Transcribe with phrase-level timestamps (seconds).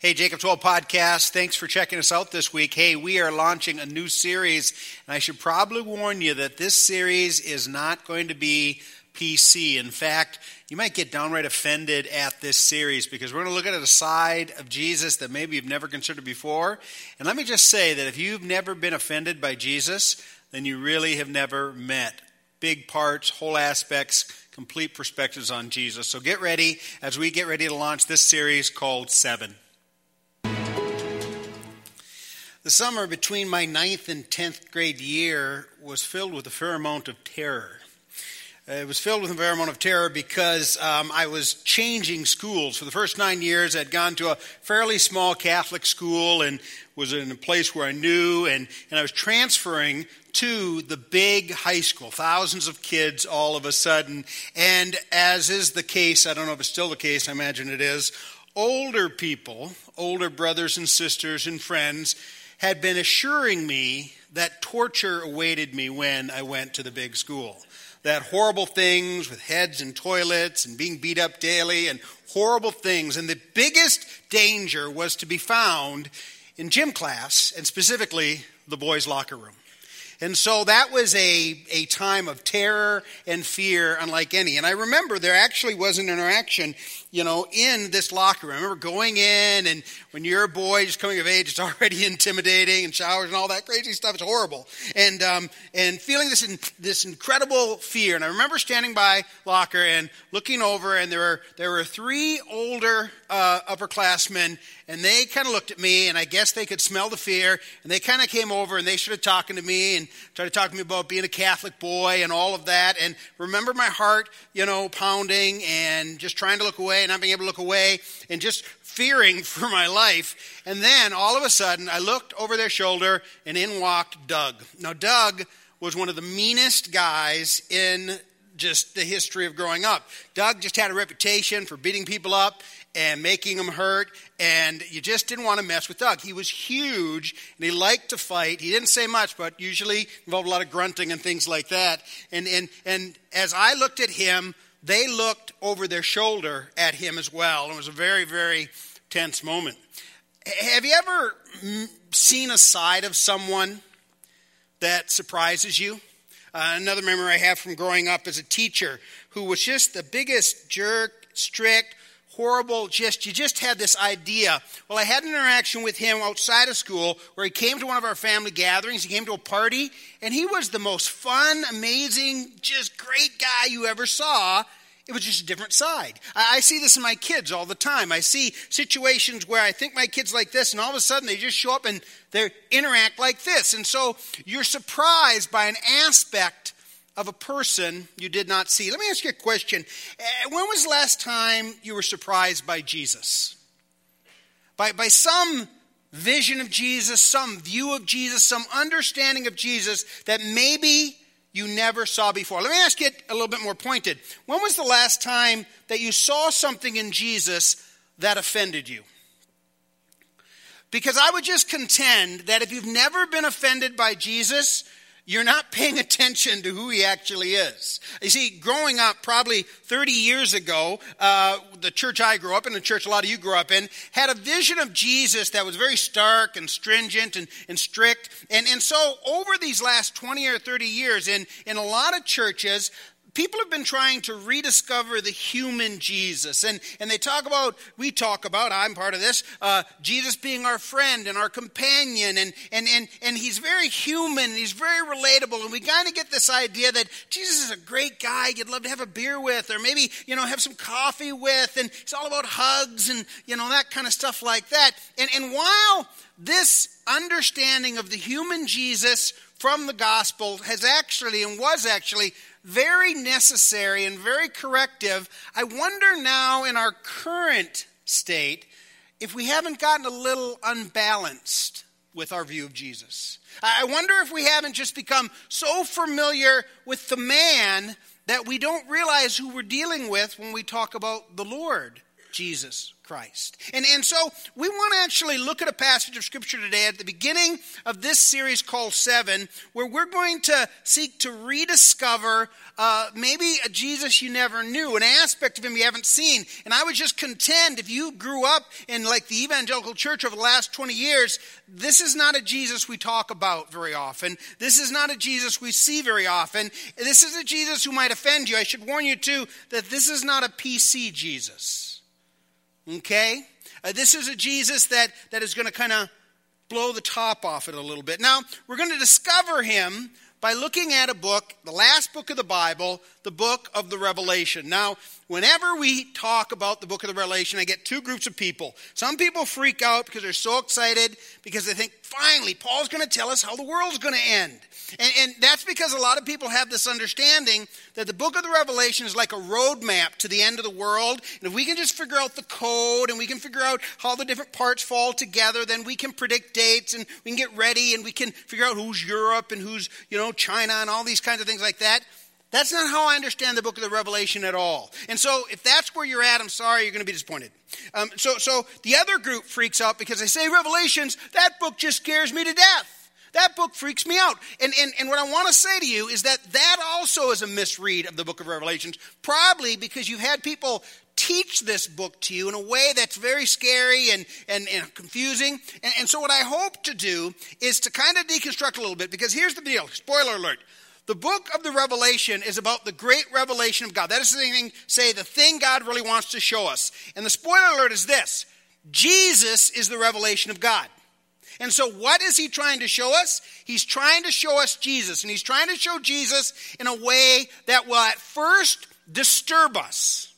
[0.00, 2.74] Hey, Jacob 12 Podcast, thanks for checking us out this week.
[2.74, 4.72] Hey, we are launching a new series,
[5.06, 8.82] and I should probably warn you that this series is not going to be
[9.14, 9.76] PC.
[9.76, 13.66] In fact, you might get downright offended at this series because we're going to look
[13.66, 16.80] at a side of Jesus that maybe you've never considered before.
[17.20, 20.20] And let me just say that if you've never been offended by Jesus,
[20.50, 22.20] then you really have never met
[22.58, 26.08] big parts, whole aspects, complete perspectives on Jesus.
[26.08, 29.54] So get ready as we get ready to launch this series called Seven.
[32.64, 37.08] The summer between my ninth and tenth grade year was filled with a fair amount
[37.08, 37.72] of terror.
[38.66, 42.78] It was filled with a fair amount of terror because um, I was changing schools.
[42.78, 46.58] For the first nine years, I'd gone to a fairly small Catholic school and
[46.96, 51.50] was in a place where I knew, and, and I was transferring to the big
[51.50, 54.24] high school, thousands of kids all of a sudden.
[54.56, 57.68] And as is the case, I don't know if it's still the case, I imagine
[57.68, 58.10] it is,
[58.56, 62.16] older people, older brothers and sisters and friends,
[62.58, 67.56] had been assuring me that torture awaited me when I went to the big school.
[68.02, 73.16] That horrible things with heads and toilets and being beat up daily and horrible things.
[73.16, 76.10] And the biggest danger was to be found
[76.56, 79.54] in gym class and specifically the boys' locker room.
[80.20, 84.56] And so that was a, a time of terror and fear unlike any.
[84.56, 86.74] And I remember there actually was an interaction,
[87.14, 88.56] you know, in this locker room.
[88.56, 92.04] I remember going in, and when you're a boy just coming of age, it's already
[92.04, 94.14] intimidating and showers and all that crazy stuff.
[94.14, 94.66] It's horrible.
[94.96, 98.16] And, um, and feeling this, in, this incredible fear.
[98.16, 102.40] And I remember standing by locker and looking over, and there were, there were three
[102.50, 106.80] older uh, upperclassmen and they kind of looked at me, and I guess they could
[106.80, 109.96] smell the fear, and they kind of came over and they started talking to me
[109.96, 112.96] and started talking to me about being a Catholic boy and all of that.
[113.00, 117.20] And remember my heart, you know, pounding and just trying to look away and not
[117.20, 120.62] being able to look away and just fearing for my life.
[120.66, 124.62] And then all of a sudden, I looked over their shoulder, and in walked Doug.
[124.80, 125.44] Now, Doug
[125.80, 128.18] was one of the meanest guys in
[128.56, 130.08] just the history of growing up.
[130.34, 132.62] Doug just had a reputation for beating people up
[132.94, 134.08] and making them hurt,
[134.38, 136.20] and you just didn't want to mess with Doug.
[136.20, 138.60] He was huge, and he liked to fight.
[138.60, 142.02] He didn't say much, but usually involved a lot of grunting and things like that.
[142.30, 147.18] And, and, and as I looked at him, they looked over their shoulder at him
[147.18, 147.70] as well.
[147.70, 148.68] It was a very, very
[149.08, 149.78] tense moment.
[150.60, 151.34] Have you ever
[152.10, 153.80] seen a side of someone
[154.80, 156.00] that surprises you?
[156.52, 159.00] Uh, another memory I have from growing up as a teacher
[159.30, 161.96] who was just the biggest jerk, strict,
[162.36, 164.60] horrible, just, you just had this idea.
[164.88, 167.96] Well, I had an interaction with him outside of school where he came to one
[167.96, 169.04] of our family gatherings.
[169.04, 169.90] He came to a party,
[170.22, 174.64] and he was the most fun, amazing, just great guy you ever saw.
[175.06, 176.18] It was just a different side.
[176.34, 178.10] I, I see this in my kids all the time.
[178.10, 181.26] I see situations where I think my kids like this, and all of a sudden
[181.26, 182.00] they just show up and
[182.30, 183.74] they interact like this.
[183.74, 186.63] And so you're surprised by an aspect
[187.16, 188.90] of a person you did not see.
[188.90, 189.84] Let me ask you a question.
[190.18, 193.56] Uh, when was the last time you were surprised by Jesus?
[194.76, 195.68] By, by some
[196.12, 201.16] vision of Jesus, some view of Jesus, some understanding of Jesus that maybe
[201.52, 202.60] you never saw before.
[202.60, 204.18] Let me ask it a little bit more pointed.
[204.46, 207.76] When was the last time that you saw something in Jesus
[208.18, 209.02] that offended you?
[210.90, 214.84] Because I would just contend that if you've never been offended by Jesus,
[215.26, 217.98] you're not paying attention to who he actually is.
[218.20, 222.74] You see, growing up probably 30 years ago, uh, the church I grew up in,
[222.74, 225.64] the church a lot of you grew up in, had a vision of Jesus that
[225.64, 228.28] was very stark and stringent and, and strict.
[228.50, 232.26] And, and so over these last 20 or 30 years, in, in a lot of
[232.26, 232.90] churches,
[233.34, 236.64] people have been trying to rediscover the human Jesus.
[236.64, 240.64] And, and they talk about, we talk about, I'm part of this, uh, Jesus being
[240.64, 242.38] our friend and our companion.
[242.38, 245.62] And, and, and, and he's very human and he's very relatable.
[245.62, 248.82] And we kind of get this idea that Jesus is a great guy you'd love
[248.82, 251.76] to have a beer with or maybe, you know, have some coffee with.
[251.76, 254.92] And it's all about hugs and, you know, that kind of stuff like that.
[255.18, 261.58] And, and while this understanding of the human Jesus from the gospel has actually and
[261.58, 265.28] was actually very necessary and very corrective.
[265.54, 268.66] I wonder now in our current state
[269.20, 271.84] if we haven't gotten a little unbalanced
[272.14, 273.38] with our view of Jesus.
[273.62, 277.96] I wonder if we haven't just become so familiar with the man
[278.26, 282.00] that we don't realize who we're dealing with when we talk about the Lord.
[282.34, 283.58] Jesus Christ.
[283.72, 284.16] And, and so
[284.56, 288.02] we want to actually look at a passage of Scripture today at the beginning of
[288.02, 294.20] this series called Seven, where we're going to seek to rediscover uh, maybe a Jesus
[294.20, 296.44] you never knew, an aspect of him you haven't seen.
[296.64, 300.34] And I would just contend if you grew up in like the evangelical church over
[300.34, 301.38] the last 20 years,
[301.68, 304.36] this is not a Jesus we talk about very often.
[304.58, 306.70] This is not a Jesus we see very often.
[306.96, 308.56] This is a Jesus who might offend you.
[308.56, 311.93] I should warn you too that this is not a PC Jesus.
[312.88, 313.42] Okay?
[313.82, 316.08] Uh, this is a Jesus that, that is going to kind of
[316.68, 318.20] blow the top off it a little bit.
[318.20, 320.10] Now, we're going to discover him
[320.40, 323.96] by looking at a book, the last book of the Bible, the book of the
[323.96, 324.68] Revelation.
[324.68, 324.96] Now,
[325.26, 328.74] whenever we talk about the book of the Revelation, I get two groups of people.
[328.92, 333.08] Some people freak out because they're so excited because they think, finally, Paul's going to
[333.08, 334.60] tell us how the world's going to end.
[334.98, 338.42] And, and, that's because a lot of people have this understanding that the book of
[338.42, 341.20] the Revelation is like a roadmap to the end of the world.
[341.40, 344.14] And if we can just figure out the code and we can figure out how
[344.14, 347.94] the different parts fall together, then we can predict dates and we can get ready
[347.94, 351.20] and we can figure out who's Europe and who's, you know, China and all these
[351.20, 352.00] kinds of things like that.
[352.54, 354.92] That's not how I understand the book of the Revelation at all.
[355.08, 357.50] And so, if that's where you're at, I'm sorry, you're going to be disappointed.
[357.94, 361.96] Um, so, so the other group freaks out because they say Revelations, that book just
[361.96, 363.10] scares me to death.
[363.32, 364.36] That book freaks me out.
[364.60, 367.42] And, and, and what I want to say to you is that that also is
[367.42, 370.84] a misread of the book of Revelations, probably because you've had people
[371.16, 375.58] teach this book to you in a way that's very scary and, and, and confusing.
[375.82, 378.94] And, and so, what I hope to do is to kind of deconstruct a little
[378.94, 380.58] bit because here's the deal spoiler alert.
[381.06, 384.08] The book of the Revelation is about the great revelation of God.
[384.08, 386.92] That is the thing, say, the thing God really wants to show us.
[387.14, 388.46] And the spoiler alert is this
[388.90, 390.88] Jesus is the revelation of God.
[391.60, 393.42] And so, what is he trying to show us?
[393.64, 395.22] He's trying to show us Jesus.
[395.22, 400.32] And he's trying to show Jesus in a way that will at first disturb us.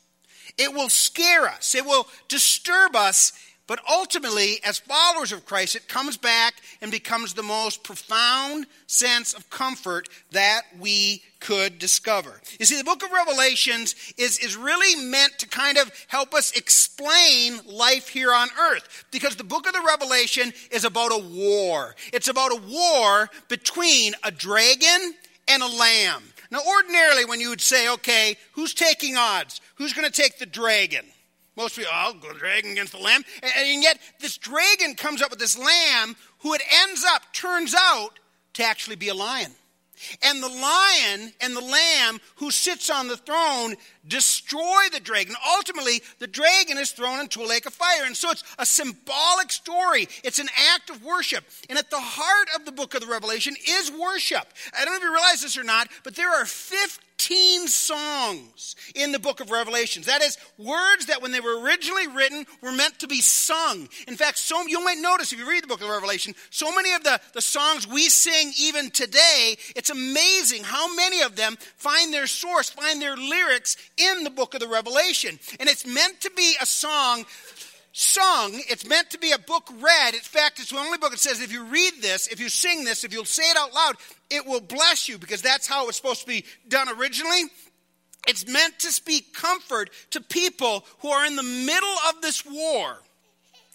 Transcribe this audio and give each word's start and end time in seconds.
It 0.58 0.72
will 0.72 0.88
scare 0.88 1.46
us. 1.46 1.74
It 1.74 1.84
will 1.84 2.08
disturb 2.28 2.96
us 2.96 3.32
but 3.66 3.80
ultimately, 3.90 4.60
as 4.64 4.78
followers 4.78 5.32
of 5.32 5.44
Christ, 5.44 5.74
it 5.74 5.88
comes 5.88 6.16
back 6.16 6.54
and 6.80 6.90
becomes 6.90 7.34
the 7.34 7.42
most 7.42 7.82
profound 7.82 8.66
sense 8.86 9.34
of 9.34 9.50
comfort 9.50 10.08
that 10.30 10.62
we 10.78 11.22
could 11.40 11.78
discover. 11.78 12.40
You 12.58 12.66
see, 12.66 12.78
the 12.78 12.84
book 12.84 13.02
of 13.02 13.10
Revelations 13.10 13.94
is, 14.16 14.38
is 14.38 14.56
really 14.56 15.04
meant 15.04 15.38
to 15.40 15.48
kind 15.48 15.78
of 15.78 15.90
help 16.06 16.32
us 16.32 16.52
explain 16.52 17.60
life 17.66 18.08
here 18.08 18.32
on 18.32 18.48
earth. 18.70 19.04
Because 19.10 19.36
the 19.36 19.44
book 19.44 19.66
of 19.66 19.72
the 19.72 19.84
Revelation 19.86 20.52
is 20.70 20.84
about 20.84 21.12
a 21.12 21.18
war. 21.18 21.96
It's 22.12 22.28
about 22.28 22.52
a 22.52 22.62
war 22.62 23.28
between 23.48 24.14
a 24.22 24.30
dragon 24.30 25.14
and 25.48 25.62
a 25.62 25.66
lamb. 25.66 26.22
Now, 26.50 26.60
ordinarily, 26.66 27.24
when 27.24 27.40
you 27.40 27.50
would 27.50 27.60
say, 27.60 27.88
okay, 27.88 28.36
who's 28.52 28.74
taking 28.74 29.16
odds? 29.16 29.60
Who's 29.76 29.92
going 29.92 30.08
to 30.10 30.22
take 30.22 30.38
the 30.38 30.46
dragon? 30.46 31.04
Most 31.56 31.76
people, 31.76 31.90
oh, 31.94 32.14
go 32.20 32.32
dragon 32.34 32.72
against 32.72 32.92
the 32.92 32.98
lamb. 32.98 33.22
And, 33.42 33.52
and 33.56 33.82
yet, 33.82 33.98
this 34.20 34.36
dragon 34.36 34.94
comes 34.94 35.22
up 35.22 35.30
with 35.30 35.38
this 35.38 35.58
lamb 35.58 36.16
who 36.40 36.54
it 36.54 36.62
ends 36.82 37.04
up, 37.04 37.32
turns 37.32 37.74
out, 37.76 38.18
to 38.54 38.64
actually 38.64 38.96
be 38.96 39.08
a 39.08 39.14
lion. 39.14 39.52
And 40.22 40.42
the 40.42 40.48
lion 40.48 41.32
and 41.40 41.56
the 41.56 41.62
lamb 41.62 42.20
who 42.36 42.50
sits 42.50 42.90
on 42.90 43.08
the 43.08 43.16
throne 43.16 43.76
destroy 44.06 44.88
the 44.92 45.00
dragon. 45.00 45.34
Ultimately, 45.56 46.02
the 46.18 46.26
dragon 46.26 46.76
is 46.76 46.90
thrown 46.90 47.20
into 47.20 47.42
a 47.42 47.46
lake 47.46 47.64
of 47.64 47.72
fire. 47.72 48.04
And 48.04 48.16
so 48.16 48.30
it's 48.30 48.44
a 48.58 48.66
symbolic 48.66 49.50
story. 49.50 50.08
It's 50.22 50.38
an 50.38 50.48
act 50.74 50.90
of 50.90 51.02
worship. 51.02 51.44
And 51.70 51.78
at 51.78 51.90
the 51.90 52.00
heart 52.00 52.48
of 52.54 52.66
the 52.66 52.72
book 52.72 52.94
of 52.94 53.00
the 53.00 53.06
Revelation 53.06 53.54
is 53.66 53.90
worship. 53.90 54.46
I 54.78 54.84
don't 54.84 54.92
know 54.92 54.98
if 54.98 55.02
you 55.02 55.12
realize 55.12 55.42
this 55.42 55.56
or 55.56 55.64
not, 55.64 55.88
but 56.04 56.14
there 56.14 56.30
are 56.30 56.44
50 56.44 57.05
15 57.18 57.68
songs 57.68 58.76
in 58.94 59.12
the 59.12 59.18
book 59.18 59.40
of 59.40 59.50
Revelations. 59.50 60.06
That 60.06 60.22
is, 60.22 60.38
words 60.58 61.06
that 61.06 61.22
when 61.22 61.32
they 61.32 61.40
were 61.40 61.60
originally 61.60 62.06
written 62.08 62.46
were 62.62 62.72
meant 62.72 62.98
to 63.00 63.08
be 63.08 63.20
sung. 63.20 63.88
In 64.06 64.16
fact, 64.16 64.38
so 64.38 64.66
you 64.66 64.82
might 64.84 64.98
notice 64.98 65.32
if 65.32 65.38
you 65.38 65.48
read 65.48 65.64
the 65.64 65.68
book 65.68 65.82
of 65.82 65.88
Revelation, 65.88 66.34
so 66.50 66.74
many 66.74 66.92
of 66.92 67.02
the, 67.02 67.20
the 67.32 67.40
songs 67.40 67.86
we 67.86 68.08
sing 68.08 68.52
even 68.60 68.90
today, 68.90 69.56
it's 69.74 69.90
amazing 69.90 70.62
how 70.64 70.94
many 70.94 71.22
of 71.22 71.36
them 71.36 71.56
find 71.76 72.12
their 72.12 72.26
source, 72.26 72.70
find 72.70 73.00
their 73.00 73.16
lyrics 73.16 73.76
in 73.96 74.24
the 74.24 74.30
book 74.30 74.54
of 74.54 74.60
the 74.60 74.68
Revelation. 74.68 75.38
And 75.58 75.68
it's 75.68 75.86
meant 75.86 76.20
to 76.20 76.30
be 76.36 76.54
a 76.60 76.66
song 76.66 77.24
sung. 77.96 78.60
It's 78.68 78.86
meant 78.86 79.08
to 79.10 79.18
be 79.18 79.32
a 79.32 79.38
book 79.38 79.70
read. 79.80 80.12
In 80.12 80.20
fact, 80.20 80.58
it's 80.60 80.68
the 80.68 80.78
only 80.78 80.98
book 80.98 81.12
that 81.12 81.18
says 81.18 81.40
if 81.40 81.50
you 81.50 81.64
read 81.64 81.94
this, 82.02 82.26
if 82.26 82.38
you 82.38 82.50
sing 82.50 82.84
this, 82.84 83.04
if 83.04 83.12
you'll 83.12 83.24
say 83.24 83.44
it 83.44 83.56
out 83.56 83.72
loud, 83.72 83.94
it 84.28 84.44
will 84.44 84.60
bless 84.60 85.08
you 85.08 85.16
because 85.16 85.40
that's 85.40 85.66
how 85.66 85.84
it 85.84 85.86
was 85.86 85.96
supposed 85.96 86.20
to 86.20 86.26
be 86.26 86.44
done 86.68 86.88
originally. 86.90 87.44
It's 88.28 88.46
meant 88.46 88.78
to 88.80 88.92
speak 88.92 89.32
comfort 89.32 89.88
to 90.10 90.20
people 90.20 90.84
who 90.98 91.08
are 91.08 91.24
in 91.24 91.36
the 91.36 91.42
middle 91.42 91.96
of 92.10 92.20
this 92.20 92.44
war 92.44 92.98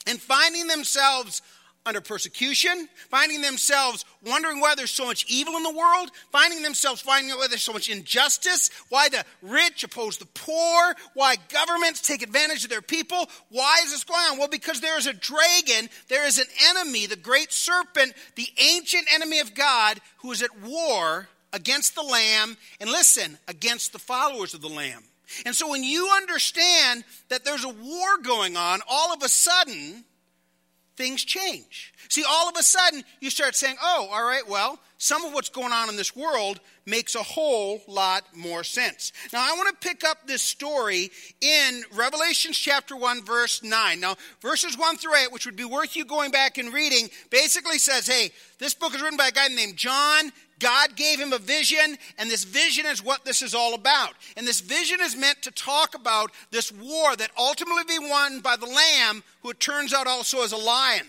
and 0.06 0.22
finding 0.22 0.68
themselves 0.68 1.42
under 1.86 2.02
persecution, 2.02 2.88
finding 3.10 3.42
themselves 3.42 4.06
wondering 4.26 4.60
why 4.60 4.76
there's 4.76 4.92
so 4.92 5.06
much 5.06 5.26
evil 5.28 5.56
in 5.58 5.64
the 5.64 5.74
world, 5.74 6.12
finding 6.32 6.62
themselves 6.62 7.02
finding 7.02 7.32
out 7.32 7.40
why 7.40 7.48
there's 7.48 7.64
so 7.64 7.74
much 7.74 7.90
injustice, 7.90 8.70
why 8.90 9.10
the 9.10 9.24
rich 9.42 9.84
oppose 9.84 10.18
the 10.18 10.28
poor, 10.28 10.96
why 11.14 11.36
governments 11.52 12.02
take 12.02 12.22
advantage 12.22 12.64
of 12.64 12.70
their 12.70 12.82
people. 12.82 13.28
Why 13.50 13.80
is 13.84 13.92
this 13.92 14.04
going 14.04 14.22
on? 14.32 14.38
Well, 14.38 14.48
because 14.48 14.82
there 14.82 14.98
is 14.98 15.08
a 15.08 15.14
dragon, 15.14 15.90
there 16.08 16.28
is 16.28 16.38
an 16.38 16.48
enemy, 16.70 17.08
the 17.08 17.16
great 17.16 17.52
serpent, 17.52 18.14
the 18.36 18.48
ancient 18.58 19.08
enemy 19.14 19.40
of 19.40 19.56
God, 19.56 20.00
who 20.18 20.32
is 20.32 20.44
at 20.44 20.62
war 20.62 21.28
against 21.54 21.96
the 21.96 22.04
Lamb, 22.04 22.58
and 22.80 22.90
listen, 22.90 23.38
against 23.48 23.92
the 23.92 24.00
followers 24.00 24.54
of 24.54 24.62
the 24.62 24.70
Lamb. 24.70 25.04
And 25.46 25.56
so 25.56 25.70
when 25.70 25.84
you 25.84 26.12
understand 26.16 27.04
that 27.30 27.46
there's 27.46 27.64
a 27.64 27.70
war 27.70 28.18
going 28.22 28.58
on, 28.58 28.82
all 28.90 29.14
of 29.14 29.24
a 29.24 29.30
sudden, 29.30 30.04
things 30.98 31.24
change. 31.24 31.94
See, 32.10 32.24
all 32.28 32.50
of 32.50 32.56
a 32.58 32.64
sudden, 32.64 33.04
you 33.20 33.30
start 33.30 33.56
saying, 33.56 33.78
oh, 33.82 34.10
all 34.12 34.24
right, 34.24 34.48
well, 34.48 34.80
some 34.98 35.26
of 35.26 35.34
what's 35.34 35.50
going 35.50 35.72
on 35.72 35.90
in 35.90 35.96
this 35.96 36.16
world 36.16 36.60
makes 36.86 37.16
a 37.16 37.24
whole 37.24 37.82
lot 37.88 38.24
more 38.36 38.64
sense. 38.64 39.14
Now, 39.32 39.40
I 39.42 39.56
want 39.56 39.70
to 39.70 39.88
pick 39.88 40.04
up 40.04 40.28
this 40.28 40.42
story 40.42 41.10
in 41.40 41.84
Revelations 41.96 42.58
chapter 42.58 42.96
1, 42.96 43.24
verse 43.24 43.64
9. 43.64 44.00
Now, 44.00 44.16
verses 44.42 44.78
1 44.78 44.98
through 44.98 45.16
8, 45.16 45.32
which 45.32 45.46
would 45.46 45.56
be 45.56 45.66
worth 45.66 45.96
you 45.96 46.06
going 46.06 46.32
back 46.32 46.58
and 46.58 46.74
reading, 46.74 47.10
basically 47.30 47.78
says, 47.78 48.08
hey, 48.08 48.32
this 48.60 48.74
book 48.74 48.94
is 48.94 49.02
written 49.02 49.18
by 49.18 49.30
a 49.30 49.32
guy 49.32 49.48
named 49.48 49.78
John. 49.78 50.32
God 50.62 50.96
gave 50.96 51.20
him 51.20 51.34
a 51.34 51.40
vision, 51.40 51.98
and 52.18 52.30
this 52.30 52.44
vision 52.44 52.86
is 52.86 53.04
what 53.04 53.26
this 53.26 53.42
is 53.42 53.56
all 53.56 53.74
about. 53.74 54.14
And 54.38 54.48
this 54.48 54.62
vision 54.62 55.00
is 55.02 55.16
meant 55.16 55.42
to 55.42 55.52
talk 55.52 55.96
about 55.96 56.32
this 56.52 56.72
war 56.72 57.16
that 57.16 57.32
ultimately 57.38 57.84
be 57.88 58.00
won 58.00 58.40
by 58.42 58.56
the 58.56 58.68
Lamb, 58.68 59.24
who 59.42 59.50
it 59.50 59.60
turns 59.60 59.94
out 59.94 60.08
also 60.08 60.44
is 60.44 60.52
a 60.52 60.58
lion. 60.58 61.08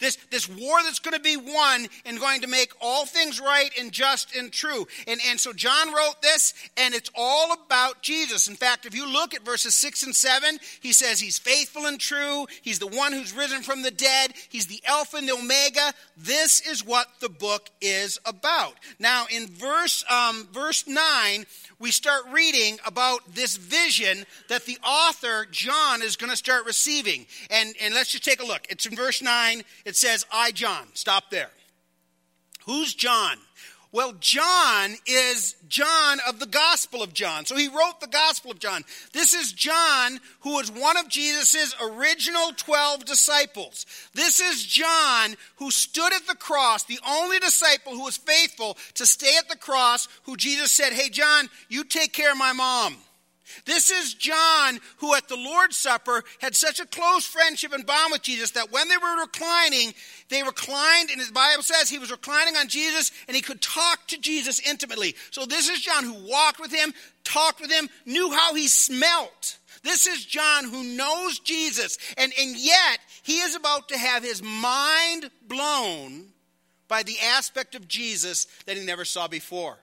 This, 0.00 0.16
this 0.30 0.48
war 0.48 0.82
that's 0.82 0.98
going 0.98 1.14
to 1.16 1.20
be 1.20 1.36
won 1.36 1.86
and 2.04 2.20
going 2.20 2.42
to 2.42 2.46
make 2.46 2.72
all 2.80 3.06
things 3.06 3.40
right 3.40 3.70
and 3.78 3.92
just 3.92 4.34
and 4.36 4.52
true. 4.52 4.86
And, 5.06 5.20
and 5.28 5.38
so 5.38 5.52
John 5.52 5.92
wrote 5.92 6.22
this, 6.22 6.54
and 6.76 6.94
it's 6.94 7.10
all 7.14 7.52
about 7.52 8.02
Jesus. 8.02 8.48
In 8.48 8.56
fact, 8.56 8.86
if 8.86 8.94
you 8.94 9.10
look 9.10 9.34
at 9.34 9.44
verses 9.44 9.74
6 9.74 10.02
and 10.04 10.14
7, 10.14 10.58
he 10.80 10.92
says 10.92 11.20
he's 11.20 11.38
faithful 11.38 11.86
and 11.86 11.98
true. 11.98 12.46
He's 12.62 12.78
the 12.78 12.86
one 12.86 13.12
who's 13.12 13.34
risen 13.34 13.62
from 13.62 13.82
the 13.82 13.90
dead. 13.90 14.32
He's 14.48 14.66
the 14.66 14.82
Alpha 14.86 15.16
and 15.16 15.28
the 15.28 15.34
Omega. 15.34 15.92
This 16.16 16.60
is 16.66 16.84
what 16.84 17.06
the 17.20 17.28
book 17.28 17.70
is 17.80 18.18
about. 18.24 18.74
Now, 18.98 19.26
in 19.30 19.46
verse, 19.46 20.04
um, 20.10 20.48
verse 20.52 20.86
9, 20.86 21.46
we 21.78 21.90
start 21.90 22.22
reading 22.30 22.78
about 22.86 23.34
this 23.34 23.56
vision 23.56 24.24
that 24.48 24.64
the 24.66 24.78
author, 24.84 25.46
John, 25.50 26.02
is 26.02 26.16
going 26.16 26.30
to 26.30 26.36
start 26.36 26.64
receiving. 26.66 27.26
And, 27.50 27.74
and 27.80 27.94
let's 27.94 28.12
just 28.12 28.24
take 28.24 28.42
a 28.42 28.46
look. 28.46 28.66
It's 28.68 28.86
in 28.86 28.94
verse 28.94 29.22
9. 29.22 29.62
It 29.84 29.96
says, 29.96 30.26
I, 30.32 30.52
John. 30.52 30.86
Stop 30.94 31.30
there. 31.30 31.50
Who's 32.66 32.94
John? 32.94 33.38
Well, 33.92 34.14
John 34.20 34.94
is 35.06 35.54
John 35.68 36.18
of 36.26 36.40
the 36.40 36.46
Gospel 36.46 37.02
of 37.02 37.12
John. 37.12 37.44
So 37.44 37.56
he 37.56 37.68
wrote 37.68 38.00
the 38.00 38.06
Gospel 38.06 38.50
of 38.50 38.58
John. 38.58 38.84
This 39.12 39.34
is 39.34 39.52
John, 39.52 40.18
who 40.40 40.54
was 40.54 40.70
one 40.70 40.96
of 40.96 41.08
Jesus' 41.08 41.74
original 41.78 42.52
12 42.56 43.04
disciples. 43.04 43.84
This 44.14 44.40
is 44.40 44.64
John, 44.64 45.34
who 45.56 45.70
stood 45.70 46.14
at 46.14 46.26
the 46.26 46.34
cross, 46.34 46.84
the 46.84 47.00
only 47.06 47.38
disciple 47.38 47.92
who 47.92 48.04
was 48.04 48.16
faithful 48.16 48.78
to 48.94 49.04
stay 49.04 49.36
at 49.36 49.50
the 49.50 49.58
cross, 49.58 50.08
who 50.22 50.38
Jesus 50.38 50.72
said, 50.72 50.94
Hey, 50.94 51.10
John, 51.10 51.50
you 51.68 51.84
take 51.84 52.14
care 52.14 52.32
of 52.32 52.38
my 52.38 52.54
mom. 52.54 52.96
This 53.64 53.90
is 53.90 54.14
John, 54.14 54.78
who 54.98 55.14
at 55.14 55.28
the 55.28 55.36
Lord's 55.36 55.76
Supper 55.76 56.24
had 56.40 56.54
such 56.54 56.80
a 56.80 56.86
close 56.86 57.24
friendship 57.24 57.72
and 57.72 57.86
bond 57.86 58.12
with 58.12 58.22
Jesus 58.22 58.52
that 58.52 58.72
when 58.72 58.88
they 58.88 58.96
were 58.96 59.20
reclining, 59.20 59.94
they 60.28 60.42
reclined, 60.42 61.10
and 61.10 61.20
his 61.20 61.30
Bible 61.30 61.62
says 61.62 61.88
he 61.88 61.98
was 61.98 62.10
reclining 62.10 62.56
on 62.56 62.68
Jesus 62.68 63.12
and 63.28 63.36
he 63.36 63.42
could 63.42 63.60
talk 63.60 64.06
to 64.08 64.20
Jesus 64.20 64.60
intimately. 64.60 65.14
So 65.30 65.46
this 65.46 65.68
is 65.68 65.80
John 65.80 66.04
who 66.04 66.28
walked 66.28 66.60
with 66.60 66.72
him, 66.72 66.92
talked 67.24 67.60
with 67.60 67.70
him, 67.70 67.88
knew 68.06 68.30
how 68.32 68.54
he 68.54 68.68
smelt. 68.68 69.58
This 69.82 70.06
is 70.06 70.24
John 70.24 70.64
who 70.64 70.84
knows 70.84 71.40
Jesus, 71.40 71.98
and, 72.16 72.32
and 72.38 72.56
yet 72.56 73.00
he 73.22 73.38
is 73.38 73.56
about 73.56 73.88
to 73.88 73.98
have 73.98 74.22
his 74.22 74.42
mind 74.42 75.30
blown 75.48 76.26
by 76.86 77.02
the 77.02 77.16
aspect 77.20 77.74
of 77.74 77.88
Jesus 77.88 78.46
that 78.66 78.76
he 78.76 78.84
never 78.84 79.04
saw 79.04 79.26
before. 79.26 79.78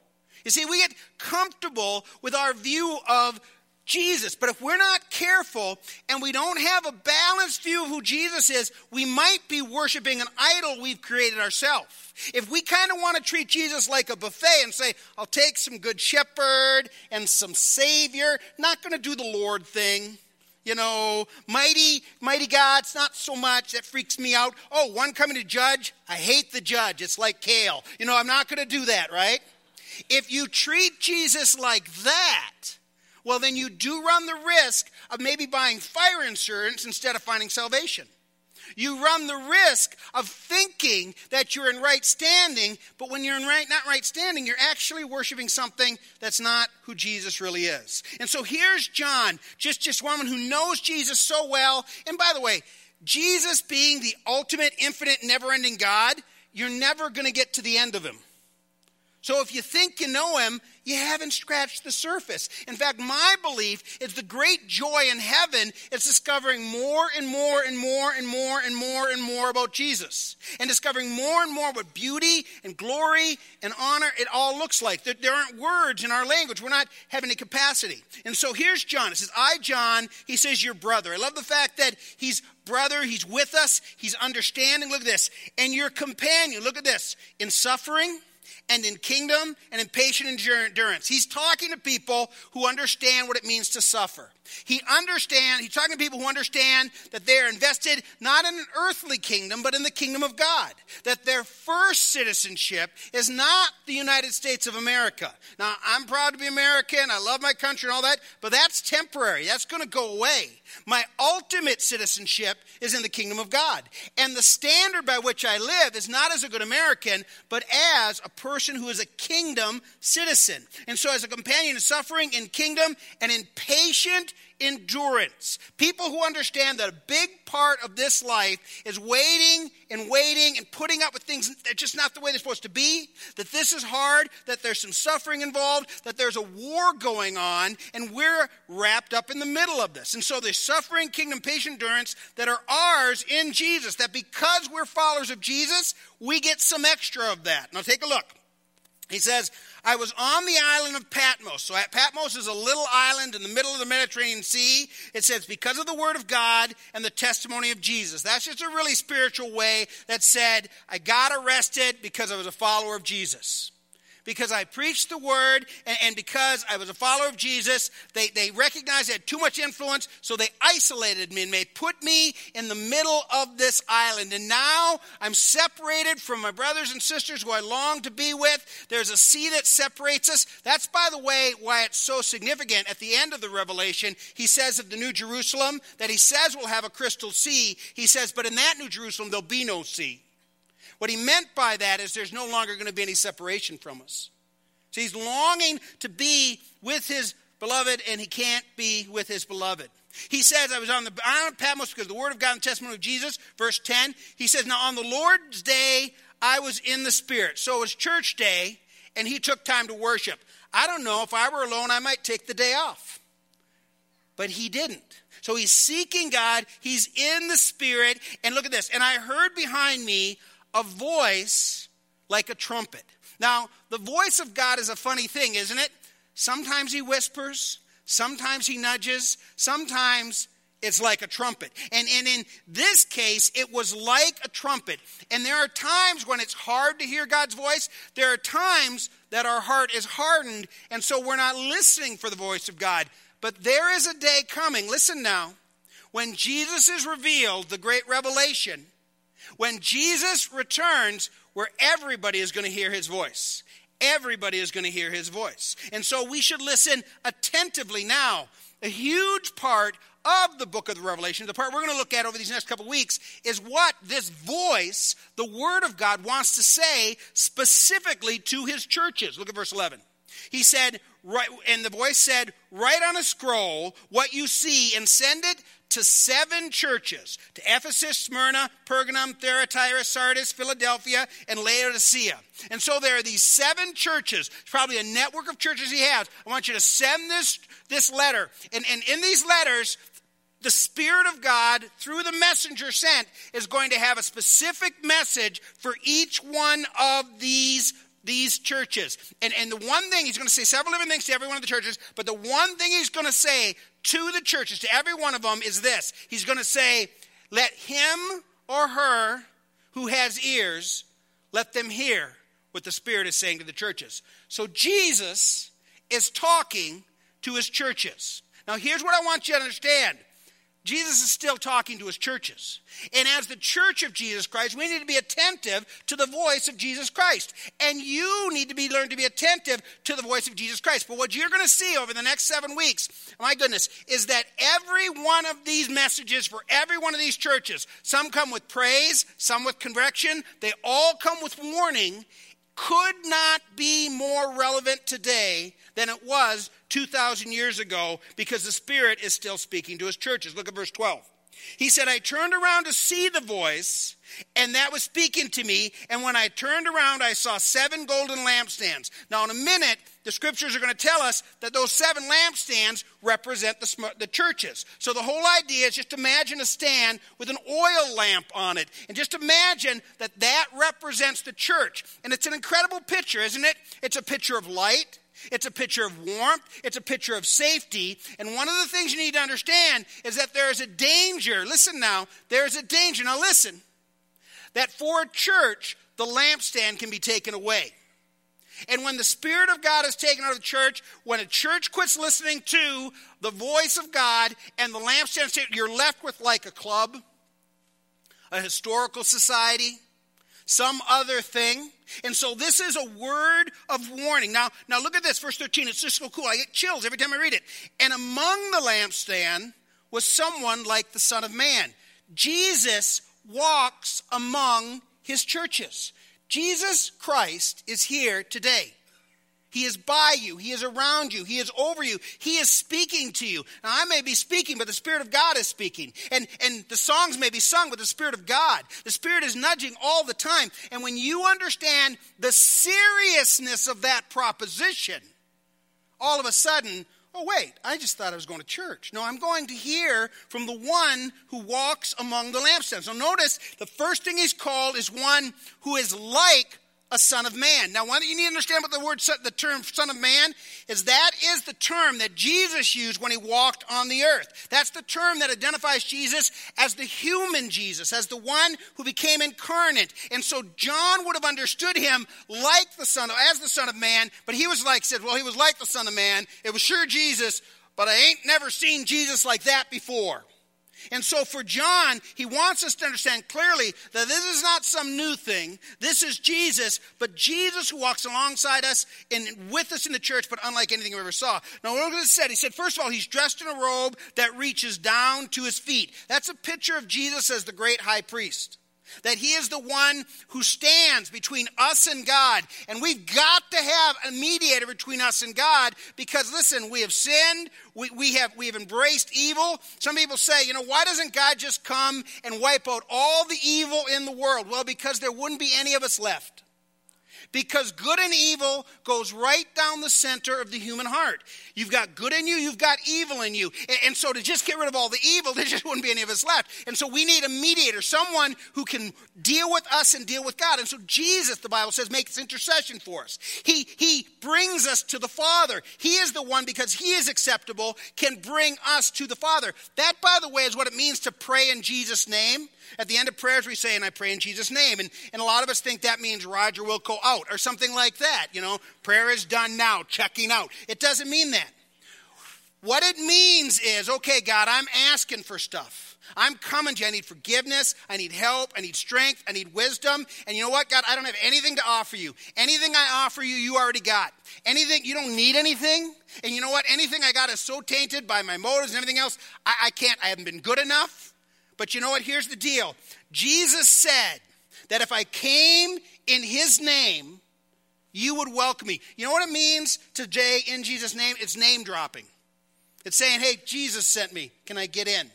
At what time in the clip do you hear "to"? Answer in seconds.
13.18-13.24, 18.94-19.00, 25.38-25.44, 28.60-28.66, 57.26-57.32, 57.54-57.62, 91.72-91.78, 93.70-93.82, 95.98-96.04, 106.34-106.40, 109.84-109.90, 132.64-132.70, 178.02-178.12, 192.88-192.94, 196.00-196.10, 209.88-209.94, 237.00-237.06, 252.64-252.72, 254.86-254.90, 261.92-261.98, 266.56-266.64, 268.40-268.64, 275.90-276.04, 277.56-277.62, 286.74-286.80, 293.92-294.00, 300.48-300.54, 301.26-301.34, 303.26-303.32, 304.04-304.32, 304.80-304.94, 306.58-306.64, 313.60-313.66, 317.42-317.56, 319.56-319.60, 322.00-322.06, 325.00-325.06, 326.08-326.16, 328.70-328.76, 329.12-329.18, 330.06-330.16, 331.62-331.68, 350.00-350.06, 352.86-352.94, 355.50-355.64, 360.94-361.08, 379.36-379.40, 392.66-393.12, 423.34-423.48, 438.62-438.66, 439.68-439.74, 448.44-448.48, 472.96-473.06, 485.50-485.64, 493.72-493.78, 514.32-514.44, 525.04-525.20, 529.12-529.26, 531.22-531.32, 546.96-547.02, 551.78-551.82, 570.16-570.28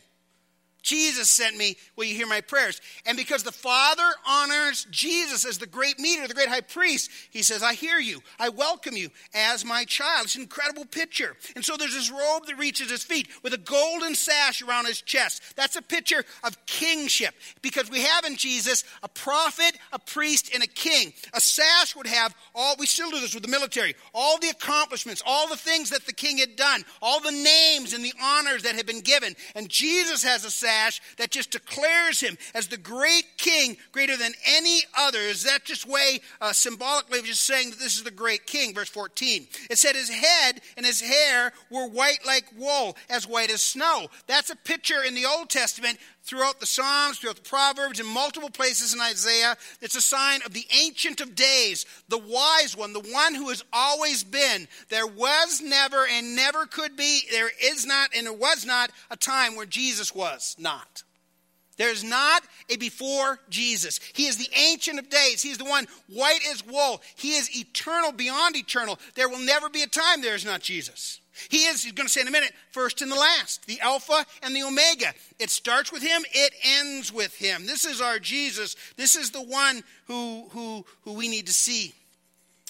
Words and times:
Jesus 0.85 1.31
sent 1.31 1.57
me, 1.57 1.75
will 1.95 2.05
you 2.05 2.13
hear 2.13 2.27
my 2.27 2.41
prayers? 2.41 2.79
And 3.07 3.17
because 3.17 3.41
the 3.41 3.51
Father 3.51 4.03
honors 4.25 4.85
Jesus 4.91 5.43
as 5.43 5.57
the 5.57 5.65
great 5.65 5.99
mediator, 5.99 6.27
the 6.27 6.35
great 6.35 6.47
high 6.47 6.61
priest, 6.61 7.09
he 7.31 7.41
says, 7.41 7.63
I 7.63 7.73
hear 7.73 7.97
you. 7.97 8.21
I 8.39 8.49
welcome 8.49 8.95
you 8.95 9.09
as 9.33 9.65
my 9.65 9.85
child. 9.85 10.25
It's 10.25 10.35
an 10.35 10.43
incredible 10.43 10.85
picture. 10.85 11.35
And 11.55 11.65
so 11.65 11.75
there's 11.75 11.95
this 11.95 12.11
robe 12.11 12.45
that 12.45 12.59
reaches 12.59 12.91
his 12.91 13.03
feet 13.03 13.27
with 13.41 13.53
a 13.53 13.57
golden 13.57 14.13
sash 14.13 14.61
around 14.61 14.85
his 14.85 15.01
chest. 15.01 15.41
That's 15.55 15.75
a 15.75 15.81
picture 15.81 16.23
of 16.43 16.63
kingship 16.67 17.33
because 17.63 17.89
we 17.89 18.01
have 18.01 18.23
in 18.23 18.35
Jesus 18.35 18.83
a 19.01 19.07
prophet, 19.07 19.79
a 19.91 19.97
priest, 19.97 20.51
and 20.53 20.61
a 20.61 20.67
king. 20.67 21.13
A 21.33 21.41
sash 21.41 21.95
would 21.95 22.05
have 22.05 22.35
all, 22.53 22.75
we 22.77 22.85
still 22.85 23.09
do 23.09 23.19
this 23.19 23.33
with 23.33 23.43
the 23.43 23.49
military, 23.49 23.95
all 24.13 24.37
the 24.37 24.49
accomplishments, 24.49 25.23
all 25.25 25.49
the 25.49 25.57
things 25.57 25.89
that 25.89 26.05
the 26.05 26.13
king 26.13 26.37
had 26.37 26.55
done, 26.55 26.83
all 27.01 27.19
the 27.21 27.31
names 27.31 27.93
and 27.93 28.05
the 28.05 28.13
honors 28.21 28.61
that 28.63 28.75
had 28.75 28.85
been 28.85 29.01
given. 29.01 29.35
And 29.55 29.67
Jesus 29.67 30.23
has 30.23 30.45
a 30.45 30.51
sash 30.51 30.74
that 31.17 31.31
just 31.31 31.51
declares 31.51 32.19
him 32.19 32.37
as 32.53 32.67
the 32.67 32.77
great 32.77 33.25
king, 33.37 33.77
greater 33.91 34.17
than 34.17 34.33
any 34.45 34.81
other. 34.97 35.19
Is 35.19 35.43
that 35.43 35.65
just 35.65 35.87
way 35.87 36.19
uh, 36.41 36.53
symbolically 36.53 37.19
of 37.19 37.25
just 37.25 37.41
saying 37.41 37.71
that 37.71 37.79
this 37.79 37.97
is 37.97 38.03
the 38.03 38.11
great 38.11 38.45
king? 38.45 38.73
Verse 38.73 38.89
14. 38.89 39.47
It 39.69 39.77
said 39.77 39.95
his 39.95 40.09
head 40.09 40.61
and 40.77 40.85
his 40.85 41.01
hair 41.01 41.53
were 41.69 41.87
white 41.87 42.19
like 42.25 42.45
wool, 42.57 42.97
as 43.09 43.27
white 43.27 43.51
as 43.51 43.61
snow. 43.61 44.07
That's 44.27 44.49
a 44.49 44.55
picture 44.55 45.03
in 45.03 45.15
the 45.15 45.25
Old 45.25 45.49
Testament 45.49 45.97
throughout 46.25 46.59
the 46.59 46.65
Psalms, 46.65 47.17
throughout 47.17 47.37
the 47.37 47.49
Proverbs, 47.49 47.99
in 47.99 48.05
multiple 48.05 48.49
places 48.49 48.93
in 48.93 48.99
Isaiah. 48.99 49.55
It's 49.81 49.95
a 49.95 50.01
sign 50.01 50.41
of 50.45 50.53
the 50.53 50.65
Ancient 50.83 51.21
of 51.21 51.35
Days, 51.35 51.85
the 52.09 52.17
wise 52.17 52.75
one, 52.75 52.93
the 52.93 52.99
one 52.99 53.35
who 53.35 53.49
has 53.49 53.63
always 53.71 54.23
been. 54.23 54.67
There 54.89 55.07
was 55.07 55.61
never 55.61 56.05
and 56.07 56.35
never 56.35 56.65
could 56.65 56.97
be, 56.97 57.21
there 57.31 57.51
is 57.63 57.85
not 57.85 58.09
and 58.15 58.25
there 58.25 58.33
was 58.33 58.65
not 58.65 58.91
a 59.11 59.17
time 59.17 59.55
where 59.55 59.65
Jesus 59.65 60.13
was 60.13 60.55
not. 60.59 61.03
There's 61.77 62.03
not 62.03 62.43
a 62.69 62.77
before 62.77 63.39
Jesus. 63.49 63.99
He 64.13 64.27
is 64.27 64.37
the 64.37 64.49
Ancient 64.55 64.97
of 64.97 65.09
Days. 65.09 65.41
He 65.41 65.49
is 65.49 65.57
the 65.57 65.65
one 65.65 65.87
white 66.07 66.39
as 66.49 66.65
wool. 66.65 67.01
He 67.15 67.33
is 67.33 67.55
eternal 67.57 68.13
beyond 68.13 68.55
eternal. 68.55 68.97
There 69.15 69.27
will 69.27 69.39
never 69.39 69.69
be 69.69 69.81
a 69.81 69.87
time 69.87 70.21
there 70.21 70.35
is 70.35 70.45
not 70.45 70.61
Jesus. 70.61 71.19
He 71.49 71.65
is, 71.65 71.83
he's 71.83 71.93
going 71.93 72.07
to 72.07 72.11
say 72.11 72.21
in 72.21 72.27
a 72.27 72.31
minute, 72.31 72.53
first 72.71 73.01
and 73.01 73.11
the 73.11 73.15
last, 73.15 73.65
the 73.67 73.79
Alpha 73.81 74.25
and 74.41 74.55
the 74.55 74.63
Omega. 74.63 75.13
It 75.39 75.49
starts 75.49 75.91
with 75.91 76.01
him, 76.01 76.23
it 76.33 76.53
ends 76.63 77.11
with 77.11 77.35
him. 77.35 77.65
This 77.65 77.85
is 77.85 78.01
our 78.01 78.19
Jesus. 78.19 78.75
This 78.97 79.15
is 79.15 79.31
the 79.31 79.43
one 79.43 79.83
who, 80.07 80.47
who, 80.51 80.85
who 81.03 81.13
we 81.13 81.27
need 81.27 81.47
to 81.47 81.53
see. 81.53 81.93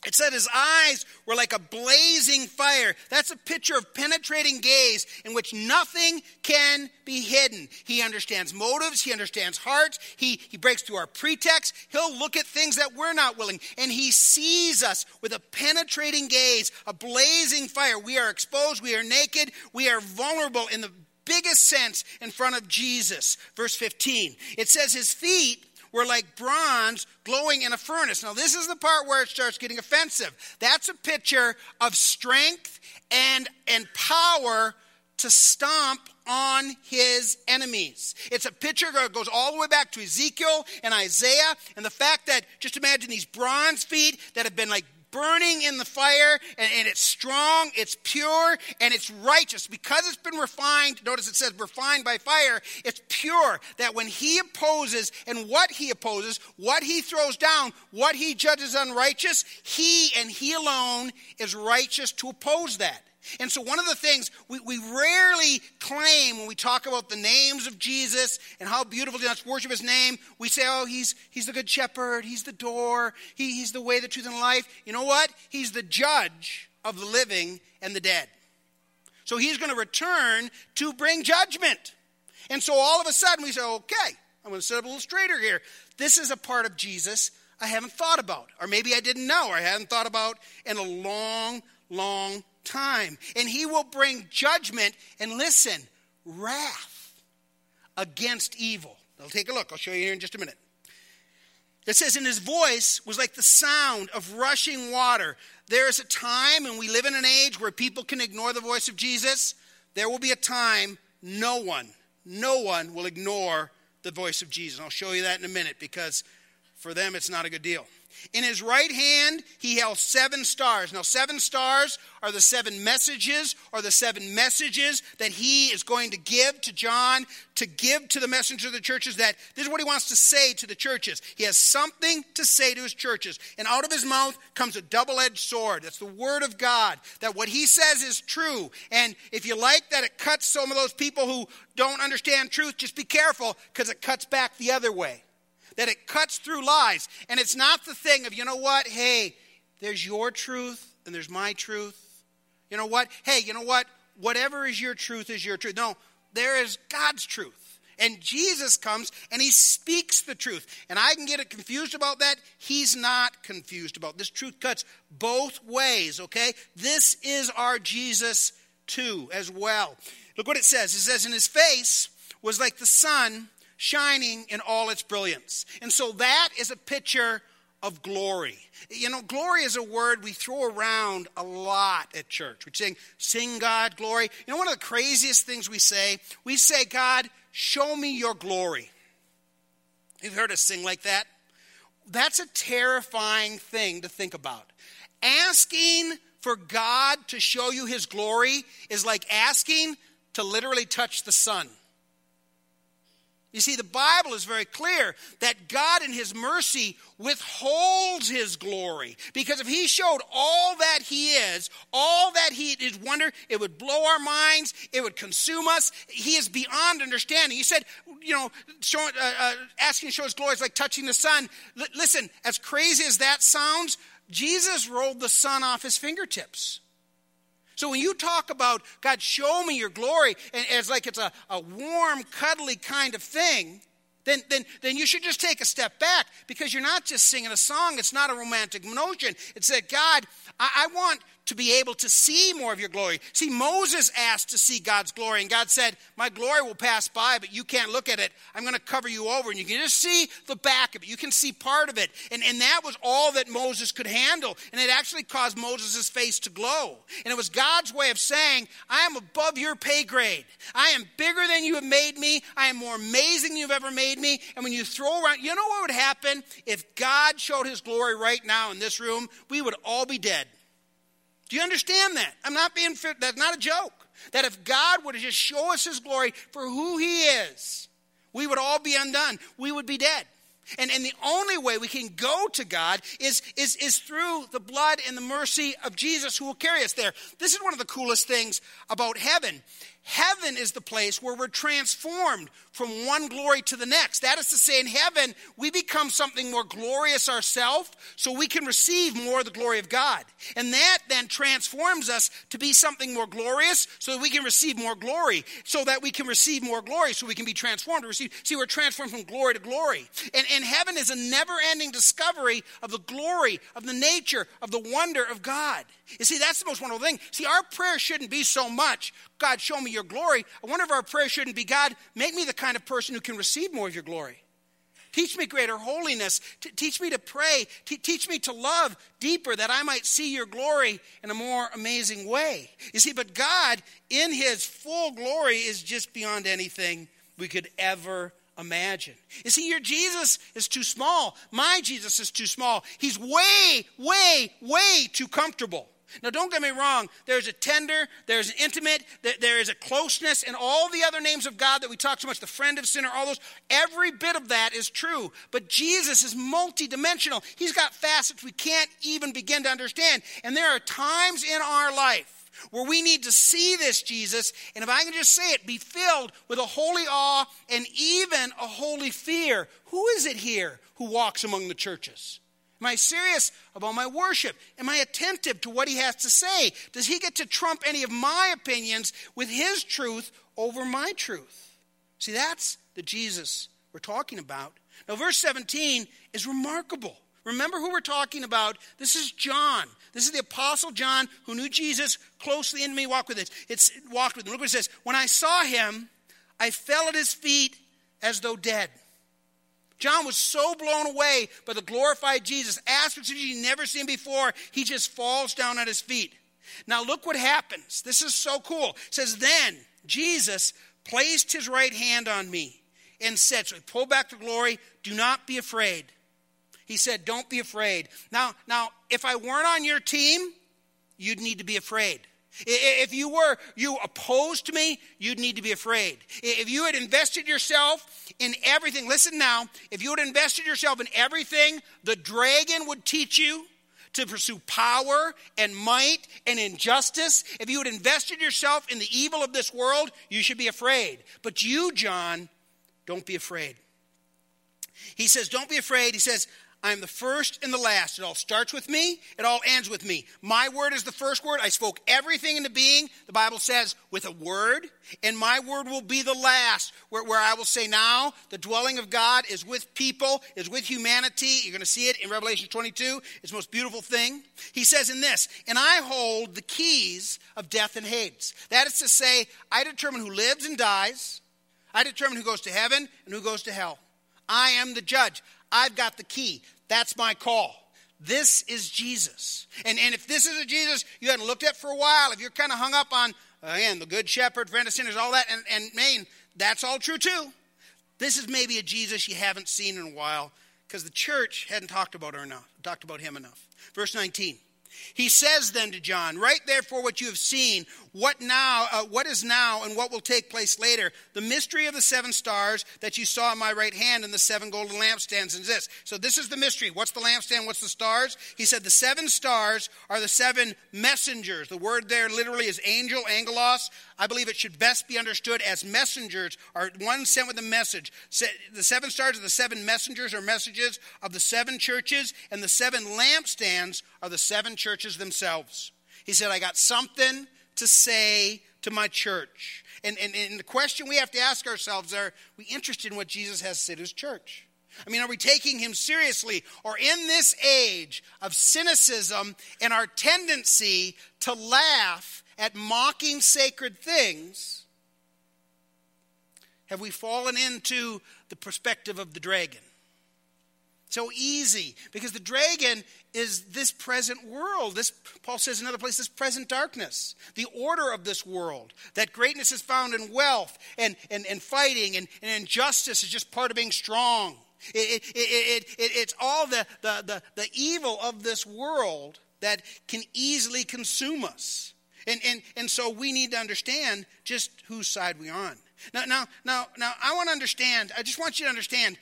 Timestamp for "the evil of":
438.99-439.51, 567.55-568.43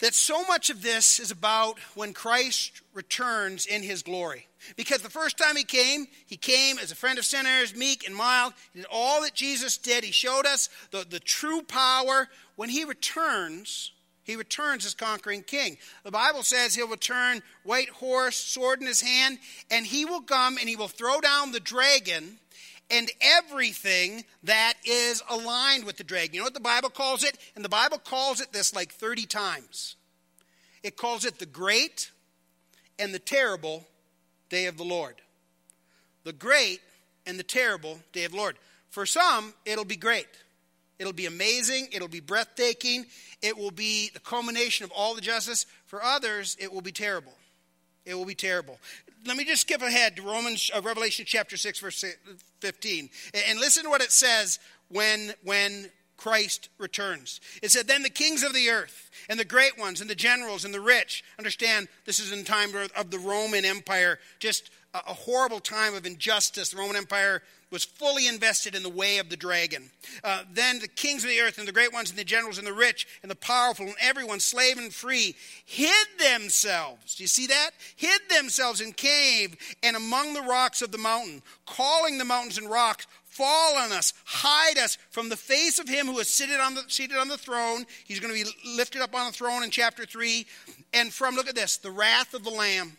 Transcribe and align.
that 0.00 0.14
so 0.14 0.44
much 0.44 0.70
of 0.70 0.82
this 0.82 1.18
is 1.18 1.30
about 1.30 1.78
when 1.94 2.12
Christ 2.12 2.82
returns 2.94 3.66
in 3.66 3.82
his 3.82 4.02
glory. 4.02 4.46
Because 4.76 5.02
the 5.02 5.10
first 5.10 5.38
time 5.38 5.56
he 5.56 5.64
came, 5.64 6.06
he 6.26 6.36
came 6.36 6.78
as 6.78 6.92
a 6.92 6.96
friend 6.96 7.18
of 7.18 7.24
sinners, 7.24 7.74
meek 7.74 8.06
and 8.06 8.14
mild. 8.14 8.52
He 8.72 8.80
did 8.80 8.88
all 8.90 9.22
that 9.22 9.34
Jesus 9.34 9.78
did. 9.78 10.04
He 10.04 10.12
showed 10.12 10.46
us 10.46 10.68
the, 10.90 11.06
the 11.08 11.20
true 11.20 11.62
power. 11.62 12.28
When 12.56 12.68
he 12.68 12.84
returns, 12.84 13.92
he 14.28 14.36
returns 14.36 14.84
as 14.84 14.94
conquering 14.94 15.42
king. 15.42 15.78
The 16.04 16.10
Bible 16.10 16.42
says 16.42 16.74
he'll 16.74 16.86
return, 16.86 17.42
white 17.64 17.88
horse, 17.88 18.36
sword 18.36 18.78
in 18.78 18.86
his 18.86 19.00
hand, 19.00 19.38
and 19.70 19.86
he 19.86 20.04
will 20.04 20.20
come 20.20 20.58
and 20.58 20.68
he 20.68 20.76
will 20.76 20.86
throw 20.86 21.18
down 21.22 21.50
the 21.50 21.60
dragon 21.60 22.36
and 22.90 23.10
everything 23.22 24.26
that 24.42 24.74
is 24.84 25.22
aligned 25.30 25.84
with 25.84 25.96
the 25.96 26.04
dragon. 26.04 26.34
You 26.34 26.40
know 26.40 26.44
what 26.44 26.52
the 26.52 26.60
Bible 26.60 26.90
calls 26.90 27.24
it? 27.24 27.38
And 27.56 27.64
the 27.64 27.70
Bible 27.70 27.96
calls 27.96 28.42
it 28.42 28.52
this 28.52 28.74
like 28.74 28.92
30 28.92 29.24
times. 29.24 29.96
It 30.82 30.98
calls 30.98 31.24
it 31.24 31.38
the 31.38 31.46
great 31.46 32.10
and 32.98 33.14
the 33.14 33.18
terrible 33.18 33.86
day 34.50 34.66
of 34.66 34.76
the 34.76 34.84
Lord. 34.84 35.14
The 36.24 36.34
great 36.34 36.80
and 37.26 37.38
the 37.38 37.44
terrible 37.44 38.00
day 38.12 38.24
of 38.24 38.32
the 38.32 38.36
Lord. 38.38 38.58
For 38.90 39.06
some, 39.06 39.54
it'll 39.64 39.86
be 39.86 39.96
great. 39.96 40.28
It'll 40.98 41.12
be 41.12 41.26
amazing. 41.26 41.88
It'll 41.92 42.08
be 42.08 42.20
breathtaking. 42.20 43.06
It 43.42 43.56
will 43.56 43.70
be 43.70 44.10
the 44.12 44.20
culmination 44.20 44.84
of 44.84 44.90
all 44.92 45.14
the 45.14 45.20
justice. 45.20 45.66
For 45.86 46.02
others, 46.02 46.56
it 46.60 46.72
will 46.72 46.80
be 46.80 46.92
terrible. 46.92 47.32
It 48.04 48.14
will 48.14 48.24
be 48.24 48.34
terrible 48.34 48.78
let 49.26 49.36
me 49.36 49.44
just 49.44 49.62
skip 49.62 49.82
ahead 49.82 50.16
to 50.16 50.22
Romans, 50.22 50.70
uh, 50.74 50.80
Revelation 50.80 51.24
chapter 51.26 51.56
6, 51.56 51.78
verse 51.80 52.04
15. 52.60 53.10
And 53.48 53.60
listen 53.60 53.84
to 53.84 53.90
what 53.90 54.02
it 54.02 54.12
says 54.12 54.58
when, 54.88 55.34
when 55.42 55.90
Christ 56.16 56.68
returns. 56.78 57.40
It 57.62 57.70
said, 57.70 57.86
Then 57.86 58.02
the 58.02 58.10
kings 58.10 58.42
of 58.42 58.54
the 58.54 58.70
earth, 58.70 59.10
and 59.28 59.38
the 59.38 59.44
great 59.44 59.78
ones, 59.78 60.00
and 60.00 60.08
the 60.08 60.14
generals, 60.14 60.64
and 60.64 60.72
the 60.72 60.80
rich, 60.80 61.24
understand 61.38 61.88
this 62.04 62.20
is 62.20 62.32
in 62.32 62.44
time 62.44 62.70
of 62.96 63.10
the 63.10 63.18
Roman 63.18 63.64
Empire, 63.64 64.18
just 64.38 64.70
a 64.94 65.14
horrible 65.14 65.60
time 65.60 65.94
of 65.94 66.06
injustice. 66.06 66.70
The 66.70 66.78
Roman 66.78 66.96
Empire 66.96 67.42
was 67.70 67.84
fully 67.84 68.26
invested 68.26 68.74
in 68.74 68.82
the 68.82 68.88
way 68.88 69.18
of 69.18 69.28
the 69.28 69.36
dragon. 69.36 69.90
Uh, 70.24 70.42
then 70.52 70.78
the 70.78 70.88
kings 70.88 71.24
of 71.24 71.30
the 71.30 71.40
earth 71.40 71.58
and 71.58 71.68
the 71.68 71.72
great 71.72 71.92
ones 71.92 72.10
and 72.10 72.18
the 72.18 72.24
generals 72.24 72.58
and 72.58 72.66
the 72.66 72.72
rich 72.72 73.06
and 73.22 73.30
the 73.30 73.36
powerful 73.36 73.86
and 73.86 73.94
everyone, 74.00 74.40
slave 74.40 74.78
and 74.78 74.92
free, 74.92 75.34
hid 75.64 76.06
themselves. 76.18 77.14
Do 77.16 77.24
you 77.24 77.28
see 77.28 77.46
that? 77.46 77.70
Hid 77.96 78.20
themselves 78.30 78.80
in 78.80 78.92
cave 78.92 79.56
and 79.82 79.96
among 79.96 80.34
the 80.34 80.42
rocks 80.42 80.82
of 80.82 80.92
the 80.92 80.98
mountain, 80.98 81.42
calling 81.66 82.18
the 82.18 82.24
mountains 82.24 82.58
and 82.58 82.70
rocks, 82.70 83.06
fall 83.38 83.76
on 83.76 83.92
us, 83.92 84.12
hide 84.24 84.78
us 84.78 84.98
from 85.10 85.28
the 85.28 85.36
face 85.36 85.78
of 85.78 85.88
him 85.88 86.06
who 86.06 86.18
is 86.18 86.28
seated 86.28 86.58
on 86.60 86.74
the, 86.74 86.82
seated 86.88 87.16
on 87.16 87.28
the 87.28 87.38
throne. 87.38 87.86
He's 88.04 88.18
going 88.18 88.34
to 88.34 88.44
be 88.44 88.50
lifted 88.76 89.00
up 89.00 89.14
on 89.14 89.26
the 89.26 89.32
throne 89.32 89.62
in 89.62 89.70
chapter 89.70 90.04
3. 90.04 90.44
And 90.92 91.12
from, 91.12 91.36
look 91.36 91.48
at 91.48 91.54
this, 91.54 91.76
the 91.76 91.90
wrath 91.90 92.34
of 92.34 92.42
the 92.42 92.50
Lamb. 92.50 92.96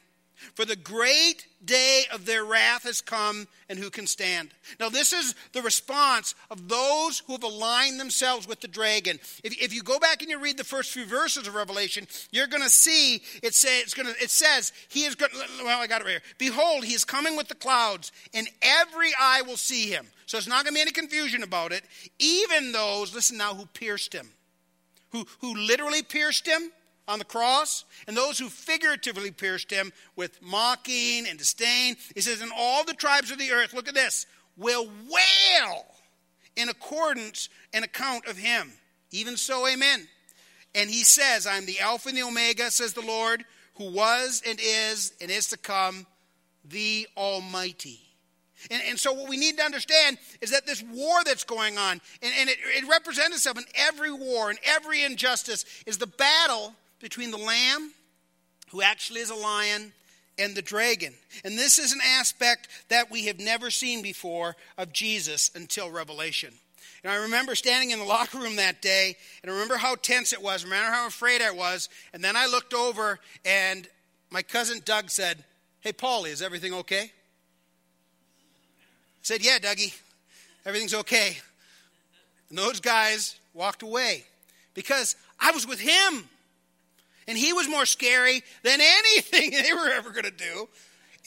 For 0.56 0.66
the 0.66 0.76
great 0.76 1.48
day 1.64 2.04
of 2.14 2.26
their 2.26 2.46
wrath 2.46 2.84
has 2.84 3.02
come, 3.02 3.48
and 3.68 3.78
who 3.78 3.90
can 3.90 4.08
stand? 4.08 4.50
Now, 4.80 4.90
this 4.90 5.12
is 5.12 5.36
the 5.52 5.62
response 5.62 6.34
of 6.50 6.70
those 6.70 7.20
who 7.20 7.34
have 7.34 7.44
aligned 7.44 8.00
themselves 8.00 8.48
with 8.48 8.62
the 8.62 8.68
dragon. 8.68 9.20
If, 9.44 9.62
if 9.62 9.74
you 9.74 9.84
go 9.84 10.00
back 10.00 10.22
and 10.22 10.32
you 10.32 10.40
read 10.40 10.58
the 10.58 10.64
first 10.64 10.92
few 10.92 11.06
verses 11.06 11.48
of 11.48 11.56
Revelation, 11.56 12.08
you're 12.32 12.48
going 12.48 12.64
to 12.64 12.70
see 12.70 13.22
it, 13.44 13.54
say, 13.54 13.80
it's 13.82 13.94
gonna, 13.94 14.14
it 14.22 14.30
says, 14.30 14.72
He 14.88 15.04
is 15.04 15.16
going 15.16 15.32
well, 15.64 15.82
I 15.82 15.88
got 15.88 16.02
it 16.02 16.06
right 16.06 16.12
here. 16.12 16.22
Behold, 16.38 16.86
He 16.86 16.94
is 16.94 17.04
coming 17.04 17.36
with 17.36 17.50
the 17.50 17.56
clouds, 17.56 18.12
and 18.34 18.48
every 18.62 19.12
eye 19.20 19.42
will 19.42 19.58
see 19.58 19.90
Him. 19.90 20.08
So 20.26 20.38
it's 20.38 20.48
not 20.48 20.64
going 20.64 20.74
to 20.74 20.78
be 20.78 20.82
any 20.82 20.92
confusion 20.92 21.44
about 21.44 21.72
it. 21.72 21.84
Even 22.20 22.72
those, 22.72 23.14
listen 23.14 23.38
now, 23.38 23.54
who 23.54 23.66
pierced 23.66 24.14
Him, 24.14 24.30
who, 25.12 25.26
who 25.42 25.56
literally 25.56 26.04
pierced 26.04 26.48
Him 26.48 26.72
on 27.10 27.20
the 27.20 27.26
cross, 27.26 27.84
and 28.08 28.16
those 28.16 28.38
who 28.38 28.48
figuratively 28.48 29.32
pierced 29.32 29.72
him 29.72 29.92
with 30.16 30.42
mocking 30.42 31.28
and 31.28 31.38
disdain. 31.38 31.98
He 32.14 32.22
says, 32.22 32.42
And 32.42 32.52
all 32.56 32.86
the 32.86 32.94
tribes 32.94 33.32
of 33.32 33.40
the 33.40 33.52
earth, 33.52 33.74
look 33.74 33.88
at 33.88 33.96
this, 33.96 34.28
will 34.56 34.86
wail 34.86 35.86
in 36.56 36.70
accordance 36.70 37.50
and 37.74 37.84
account 37.84 38.28
of 38.28 38.38
him. 38.38 38.72
Even 39.12 39.36
so, 39.36 39.68
amen. 39.68 40.08
And 40.76 40.90
he 40.90 41.04
says, 41.04 41.48
I'm 41.48 41.66
the 41.66 41.80
Alpha 41.80 42.10
and 42.10 42.18
the 42.18 42.24
Omega, 42.24 42.70
says 42.70 42.94
the 42.94 43.02
Lord, 43.02 43.44
who 43.76 43.92
was 43.92 44.44
and 44.48 44.60
is 44.62 45.14
and 45.20 45.32
is 45.32 45.48
to 45.48 45.58
come, 45.58 46.06
the 46.64 47.08
Almighty. 47.18 48.02
And, 48.70 48.82
and, 48.88 49.00
so, 49.00 49.14
what 49.14 49.30
we 49.30 49.38
need 49.38 49.58
to 49.58 49.64
understand 49.64 50.18
is 50.42 50.52
that 50.52 50.68
this 50.68 50.84
war 50.84 51.24
that's 51.24 51.46
going 51.46 51.78
on, 51.78 52.02
and, 52.22 52.34
and 52.38 52.50
it, 52.50 52.58
it 52.76 52.88
represents 52.90 53.38
itself 53.38 53.58
in 53.58 53.64
every 53.74 54.12
war 54.12 54.50
and 54.50 54.60
every 54.66 55.04
injustice, 55.04 55.64
is 55.86 55.98
the 55.98 56.08
battle 56.08 56.76
between 57.00 57.32
the 57.32 57.38
lamb, 57.38 57.92
who 58.72 58.82
actually 58.82 59.22
is 59.22 59.30
a 59.30 59.36
lion, 59.36 59.94
and 60.38 60.56
the 60.56 60.62
dragon. 60.62 61.14
And 61.44 61.58
this 61.58 61.78
is 61.78 61.92
an 61.92 62.00
aspect 62.04 62.68
that 62.90 63.12
we 63.12 63.26
have 63.26 63.40
never 63.40 63.70
seen 63.70 64.02
before 64.02 64.56
of 64.78 64.94
Jesus 64.94 65.52
until 65.54 65.92
Revelation. 65.92 66.54
And 67.04 67.12
I 67.12 67.18
remember 67.18 67.56
standing 67.56 67.92
in 67.92 68.00
the 68.00 68.06
locker 68.06 68.40
room 68.40 68.58
that 68.58 68.82
day, 68.82 69.16
and 69.42 69.52
I 69.52 69.54
remember 69.54 69.78
how 69.78 69.96
tense 69.96 70.34
it 70.34 70.42
was, 70.42 70.64
remember 70.64 70.92
how 70.92 71.08
afraid 71.08 71.42
I 71.42 71.52
was. 71.52 71.90
And 72.14 72.24
then 72.24 72.36
I 72.36 72.48
looked 72.48 72.74
over, 72.74 73.20
and 73.46 73.88
my 74.30 74.42
cousin 74.42 74.82
Doug 74.84 75.10
said, 75.10 75.44
Hey, 75.82 75.94
Paulie, 75.94 76.30
is 76.30 76.42
everything 76.42 76.74
okay? 76.74 77.04
I 77.04 77.12
said, 79.22 79.44
Yeah, 79.44 79.60
Dougie, 79.60 79.98
everything's 80.66 80.94
okay. 80.94 81.38
And 82.50 82.58
those 82.58 82.80
guys 82.80 83.40
walked 83.54 83.84
away 83.84 84.26
because 84.74 85.16
I 85.40 85.52
was 85.52 85.68
with 85.68 85.80
him. 85.80 86.30
And 87.30 87.38
he 87.38 87.54
was 87.54 87.70
more 87.70 87.86
scary 87.86 88.42
than 88.64 88.82
anything 88.82 89.52
they 89.64 89.72
were 89.72 89.90
ever 89.90 90.10
going 90.10 90.26
to 90.26 90.32
do. 90.32 90.68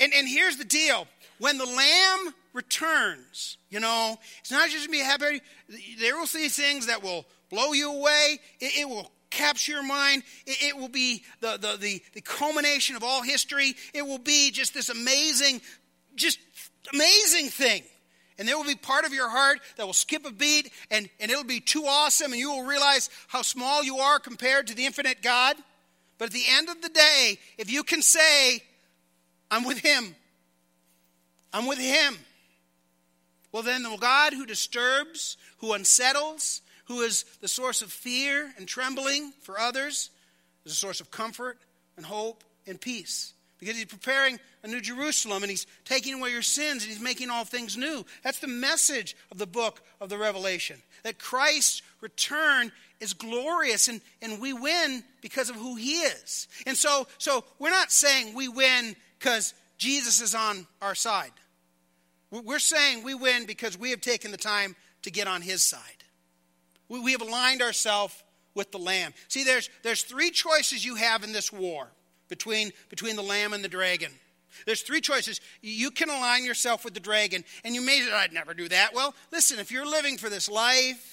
And, 0.00 0.12
and 0.12 0.28
here's 0.28 0.56
the 0.56 0.64
deal 0.64 1.06
when 1.38 1.58
the 1.58 1.64
lamb 1.64 2.34
returns, 2.52 3.56
you 3.70 3.80
know, 3.80 4.18
it's 4.40 4.50
not 4.50 4.68
just 4.68 4.88
going 4.88 4.98
to 4.98 5.04
be 5.04 5.26
happy. 5.26 5.40
There 6.00 6.16
will 6.18 6.26
see 6.26 6.48
things 6.48 6.86
that 6.86 7.02
will 7.02 7.24
blow 7.50 7.72
you 7.72 7.92
away, 7.92 8.40
it, 8.60 8.80
it 8.80 8.88
will 8.88 9.12
capture 9.30 9.72
your 9.72 9.82
mind. 9.82 10.24
It, 10.44 10.62
it 10.62 10.76
will 10.76 10.88
be 10.88 11.22
the, 11.40 11.56
the, 11.56 11.76
the, 11.78 12.02
the 12.14 12.20
culmination 12.20 12.96
of 12.96 13.04
all 13.04 13.22
history. 13.22 13.74
It 13.94 14.02
will 14.02 14.18
be 14.18 14.50
just 14.50 14.74
this 14.74 14.88
amazing, 14.88 15.62
just 16.16 16.38
amazing 16.92 17.48
thing. 17.48 17.82
And 18.38 18.48
there 18.48 18.56
will 18.56 18.64
be 18.64 18.74
part 18.74 19.04
of 19.04 19.14
your 19.14 19.30
heart 19.30 19.60
that 19.76 19.86
will 19.86 19.92
skip 19.92 20.26
a 20.26 20.32
beat 20.32 20.72
and, 20.90 21.08
and 21.20 21.30
it'll 21.30 21.44
be 21.44 21.60
too 21.60 21.84
awesome 21.86 22.32
and 22.32 22.40
you 22.40 22.50
will 22.50 22.64
realize 22.64 23.08
how 23.28 23.42
small 23.42 23.84
you 23.84 23.98
are 23.98 24.18
compared 24.18 24.66
to 24.66 24.74
the 24.74 24.84
infinite 24.84 25.22
God. 25.22 25.56
But 26.18 26.26
at 26.26 26.32
the 26.32 26.44
end 26.48 26.68
of 26.68 26.80
the 26.80 26.88
day, 26.88 27.38
if 27.58 27.70
you 27.70 27.82
can 27.82 28.02
say, 28.02 28.62
I'm 29.50 29.64
with 29.64 29.78
Him, 29.78 30.14
I'm 31.52 31.66
with 31.66 31.78
Him, 31.78 32.16
well, 33.52 33.62
then 33.62 33.82
the 33.82 33.96
God 33.96 34.32
who 34.32 34.46
disturbs, 34.46 35.36
who 35.58 35.74
unsettles, 35.74 36.62
who 36.86 37.02
is 37.02 37.24
the 37.40 37.48
source 37.48 37.82
of 37.82 37.92
fear 37.92 38.50
and 38.56 38.66
trembling 38.66 39.32
for 39.42 39.60
others, 39.60 40.10
is 40.64 40.72
a 40.72 40.76
source 40.76 41.00
of 41.00 41.10
comfort 41.10 41.58
and 41.96 42.06
hope 42.06 42.44
and 42.66 42.80
peace. 42.80 43.34
Because 43.58 43.76
he's 43.76 43.84
preparing 43.84 44.40
a 44.64 44.68
new 44.68 44.80
Jerusalem 44.80 45.42
and 45.42 45.50
he's 45.50 45.66
taking 45.84 46.14
away 46.14 46.30
your 46.30 46.42
sins 46.42 46.82
and 46.82 46.90
he's 46.90 47.00
making 47.00 47.30
all 47.30 47.44
things 47.44 47.76
new. 47.76 48.04
That's 48.24 48.40
the 48.40 48.48
message 48.48 49.14
of 49.30 49.38
the 49.38 49.46
book 49.46 49.82
of 50.00 50.08
the 50.08 50.18
Revelation. 50.18 50.82
That 51.04 51.18
Christ's 51.18 51.82
return 52.00 52.72
is 53.02 53.12
glorious 53.12 53.88
and, 53.88 54.00
and 54.22 54.40
we 54.40 54.52
win 54.52 55.02
because 55.20 55.50
of 55.50 55.56
who 55.56 55.74
he 55.74 55.96
is. 56.00 56.46
And 56.66 56.76
so, 56.76 57.06
so 57.18 57.44
we're 57.58 57.70
not 57.70 57.90
saying 57.90 58.34
we 58.34 58.48
win 58.48 58.94
because 59.18 59.52
Jesus 59.76 60.20
is 60.20 60.34
on 60.34 60.66
our 60.80 60.94
side. 60.94 61.32
We're 62.30 62.60
saying 62.60 63.02
we 63.02 63.14
win 63.14 63.44
because 63.44 63.76
we 63.76 63.90
have 63.90 64.00
taken 64.00 64.30
the 64.30 64.36
time 64.38 64.76
to 65.02 65.10
get 65.10 65.26
on 65.26 65.42
his 65.42 65.62
side. 65.62 65.80
We, 66.88 67.00
we 67.00 67.12
have 67.12 67.20
aligned 67.20 67.60
ourselves 67.60 68.14
with 68.54 68.70
the 68.70 68.78
Lamb. 68.78 69.12
See, 69.28 69.44
there's, 69.44 69.68
there's 69.82 70.02
three 70.02 70.30
choices 70.30 70.84
you 70.84 70.94
have 70.94 71.24
in 71.24 71.32
this 71.32 71.52
war 71.52 71.88
between, 72.28 72.70
between 72.88 73.16
the 73.16 73.22
Lamb 73.22 73.52
and 73.52 73.64
the 73.64 73.68
dragon. 73.68 74.12
There's 74.64 74.82
three 74.82 75.00
choices. 75.00 75.40
You 75.60 75.90
can 75.90 76.08
align 76.08 76.44
yourself 76.44 76.84
with 76.84 76.94
the 76.94 77.00
dragon, 77.00 77.44
and 77.64 77.74
you 77.74 77.82
may 77.82 78.00
say, 78.00 78.12
I'd 78.12 78.32
never 78.32 78.54
do 78.54 78.68
that. 78.68 78.94
Well, 78.94 79.14
listen, 79.32 79.58
if 79.58 79.72
you're 79.72 79.86
living 79.86 80.18
for 80.18 80.30
this 80.30 80.48
life, 80.48 81.11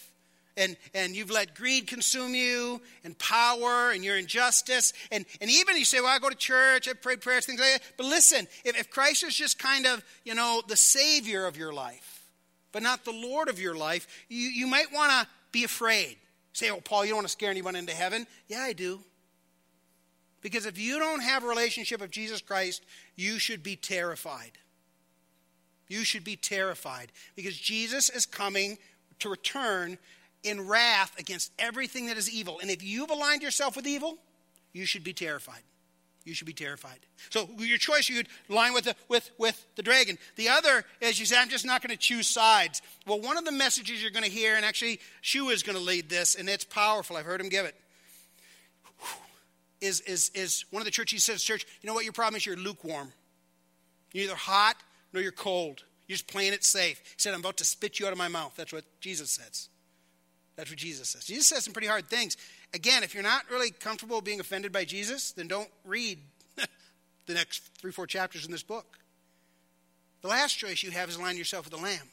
and, 0.60 0.78
and 0.94 1.16
you've 1.16 1.32
let 1.32 1.56
greed 1.56 1.88
consume 1.88 2.36
you, 2.36 2.82
and 3.04 3.18
power, 3.18 3.92
and 3.92 4.04
your 4.04 4.18
injustice. 4.18 4.94
And, 5.12 5.26
and 5.42 5.50
even 5.50 5.78
you 5.78 5.86
say, 5.86 6.02
Well, 6.02 6.10
I 6.10 6.20
go 6.20 6.30
to 6.30 6.36
church, 6.36 6.88
I 6.88 6.94
pray 6.94 7.16
prayers, 7.16 7.46
things 7.46 7.60
like 7.60 7.82
that. 7.82 7.92
But 7.98 8.06
listen, 8.06 8.48
if, 8.66 8.78
if 8.78 8.92
Christ 8.92 9.24
is 9.24 9.34
just 9.34 9.58
kind 9.58 9.88
of, 9.88 10.04
you 10.24 10.36
know, 10.36 10.62
the 10.68 10.76
Savior 10.76 11.46
of 11.46 11.58
your 11.58 11.74
life, 11.74 12.30
but 12.72 12.84
not 12.84 13.06
the 13.06 13.12
Lord 13.12 13.50
of 13.50 13.60
your 13.60 13.76
life, 13.76 14.08
you, 14.28 14.50
you 14.50 14.68
might 14.68 14.94
want 14.94 15.12
to 15.12 15.28
be 15.52 15.64
afraid. 15.64 16.18
Say, 16.54 16.70
Oh, 16.70 16.82
Paul, 16.82 17.06
you 17.06 17.12
don't 17.12 17.18
want 17.18 17.28
to 17.28 17.32
scare 17.32 17.50
anyone 17.50 17.76
into 17.76 17.94
heaven. 17.94 18.28
Yeah, 18.48 18.60
I 18.60 18.74
do. 18.74 19.00
Because 20.42 20.66
if 20.66 20.80
you 20.80 21.00
don't 21.00 21.22
have 21.22 21.44
a 21.44 21.48
relationship 21.48 22.02
with 22.02 22.12
Jesus 22.12 22.42
Christ, 22.42 22.84
you 23.16 23.40
should 23.40 23.64
be 23.64 23.76
terrified. 23.76 24.52
You 25.90 26.04
should 26.04 26.24
be 26.24 26.36
terrified 26.36 27.12
because 27.36 27.58
Jesus 27.58 28.10
is 28.10 28.26
coming 28.26 28.78
to 29.20 29.30
return 29.30 29.98
in 30.44 30.68
wrath 30.68 31.18
against 31.20 31.52
everything 31.60 32.08
that 32.08 32.18
is 32.18 32.30
evil. 32.30 32.60
And 32.62 32.70
if 32.70 32.84
you've 32.84 33.10
aligned 33.10 33.42
yourself 33.42 33.76
with 33.76 33.88
evil, 33.88 34.18
you 34.74 34.86
should 34.86 35.04
be 35.04 35.14
terrified. 35.14 35.62
You 36.26 36.34
should 36.34 36.48
be 36.48 36.54
terrified. 36.54 37.00
So 37.30 37.50
your 37.58 37.78
choice, 37.78 38.10
you 38.10 38.18
could 38.18 38.28
line 38.50 38.74
with 38.74 38.84
the, 38.84 38.96
with, 39.08 39.32
with 39.38 39.66
the 39.76 39.82
dragon. 39.82 40.18
The 40.36 40.50
other 40.50 40.84
is 41.02 41.20
you 41.20 41.26
say, 41.26 41.38
I'm 41.38 41.50
just 41.50 41.66
not 41.66 41.82
going 41.82 41.92
to 41.92 41.98
choose 41.98 42.28
sides. 42.28 42.82
Well, 43.08 43.20
one 43.20 43.38
of 43.38 43.46
the 43.46 43.52
messages 43.52 44.02
you're 44.02 44.12
going 44.12 44.26
to 44.26 44.30
hear, 44.30 44.56
and 44.56 44.66
actually 44.66 45.00
Shua 45.22 45.52
is 45.52 45.64
going 45.64 45.78
to 45.78 45.84
lead 45.84 46.10
this, 46.10 46.36
and 46.36 46.48
it's 46.48 46.66
powerful. 46.66 47.18
I've 47.18 47.26
heard 47.26 47.42
him 47.42 47.50
give 47.50 47.66
it. 47.66 47.76
Is, 49.82 50.02
is, 50.02 50.30
is 50.36 50.66
one 50.72 50.82
of 50.82 50.86
the 50.86 50.92
churches 50.92 51.24
says, 51.24 51.42
church, 51.42 51.66
you 51.82 51.88
know 51.88 51.94
what 51.94 52.04
your 52.04 52.14
problem 52.14 52.36
is? 52.36 52.46
You're 52.46 52.58
lukewarm. 52.58 53.14
You're 54.14 54.26
either 54.26 54.36
hot 54.36 54.76
nor 55.14 55.24
you're 55.24 55.32
cold. 55.32 55.84
You're 56.08 56.18
just 56.18 56.28
playing 56.28 56.54
it 56.54 56.64
safe. 56.64 57.00
He 57.00 57.16
said, 57.18 57.34
I'm 57.34 57.40
about 57.40 57.58
to 57.58 57.64
spit 57.64 58.00
you 58.00 58.06
out 58.06 58.12
of 58.12 58.18
my 58.18 58.28
mouth. 58.28 58.54
That's 58.58 58.74
what 58.74 58.84
Jesus 59.00 59.32
says. 59.32 59.70
That's 60.60 60.70
what 60.70 60.78
Jesus 60.78 61.08
says. 61.08 61.24
Jesus 61.24 61.48
says 61.48 61.64
some 61.64 61.72
pretty 61.72 61.88
hard 61.88 62.08
things. 62.08 62.36
Again, 62.74 63.02
if 63.02 63.14
you're 63.14 63.24
not 63.24 63.50
really 63.50 63.72
comfortable 63.72 64.20
being 64.20 64.42
offended 64.42 64.74
by 64.74 64.84
Jesus, 64.84 65.32
then 65.32 65.48
don't 65.48 65.70
read 65.86 66.20
the 67.28 67.34
next 67.34 67.60
three, 67.78 67.94
four 67.94 68.06
chapters 68.06 68.44
in 68.46 68.52
this 68.52 68.62
book. 68.62 68.98
The 70.22 70.28
last 70.28 70.58
choice 70.58 70.84
you 70.84 70.92
have 70.92 71.08
is 71.08 71.16
align 71.16 71.38
yourself 71.38 71.64
with 71.64 71.74
the 71.74 71.82
Lamb. 71.82 72.10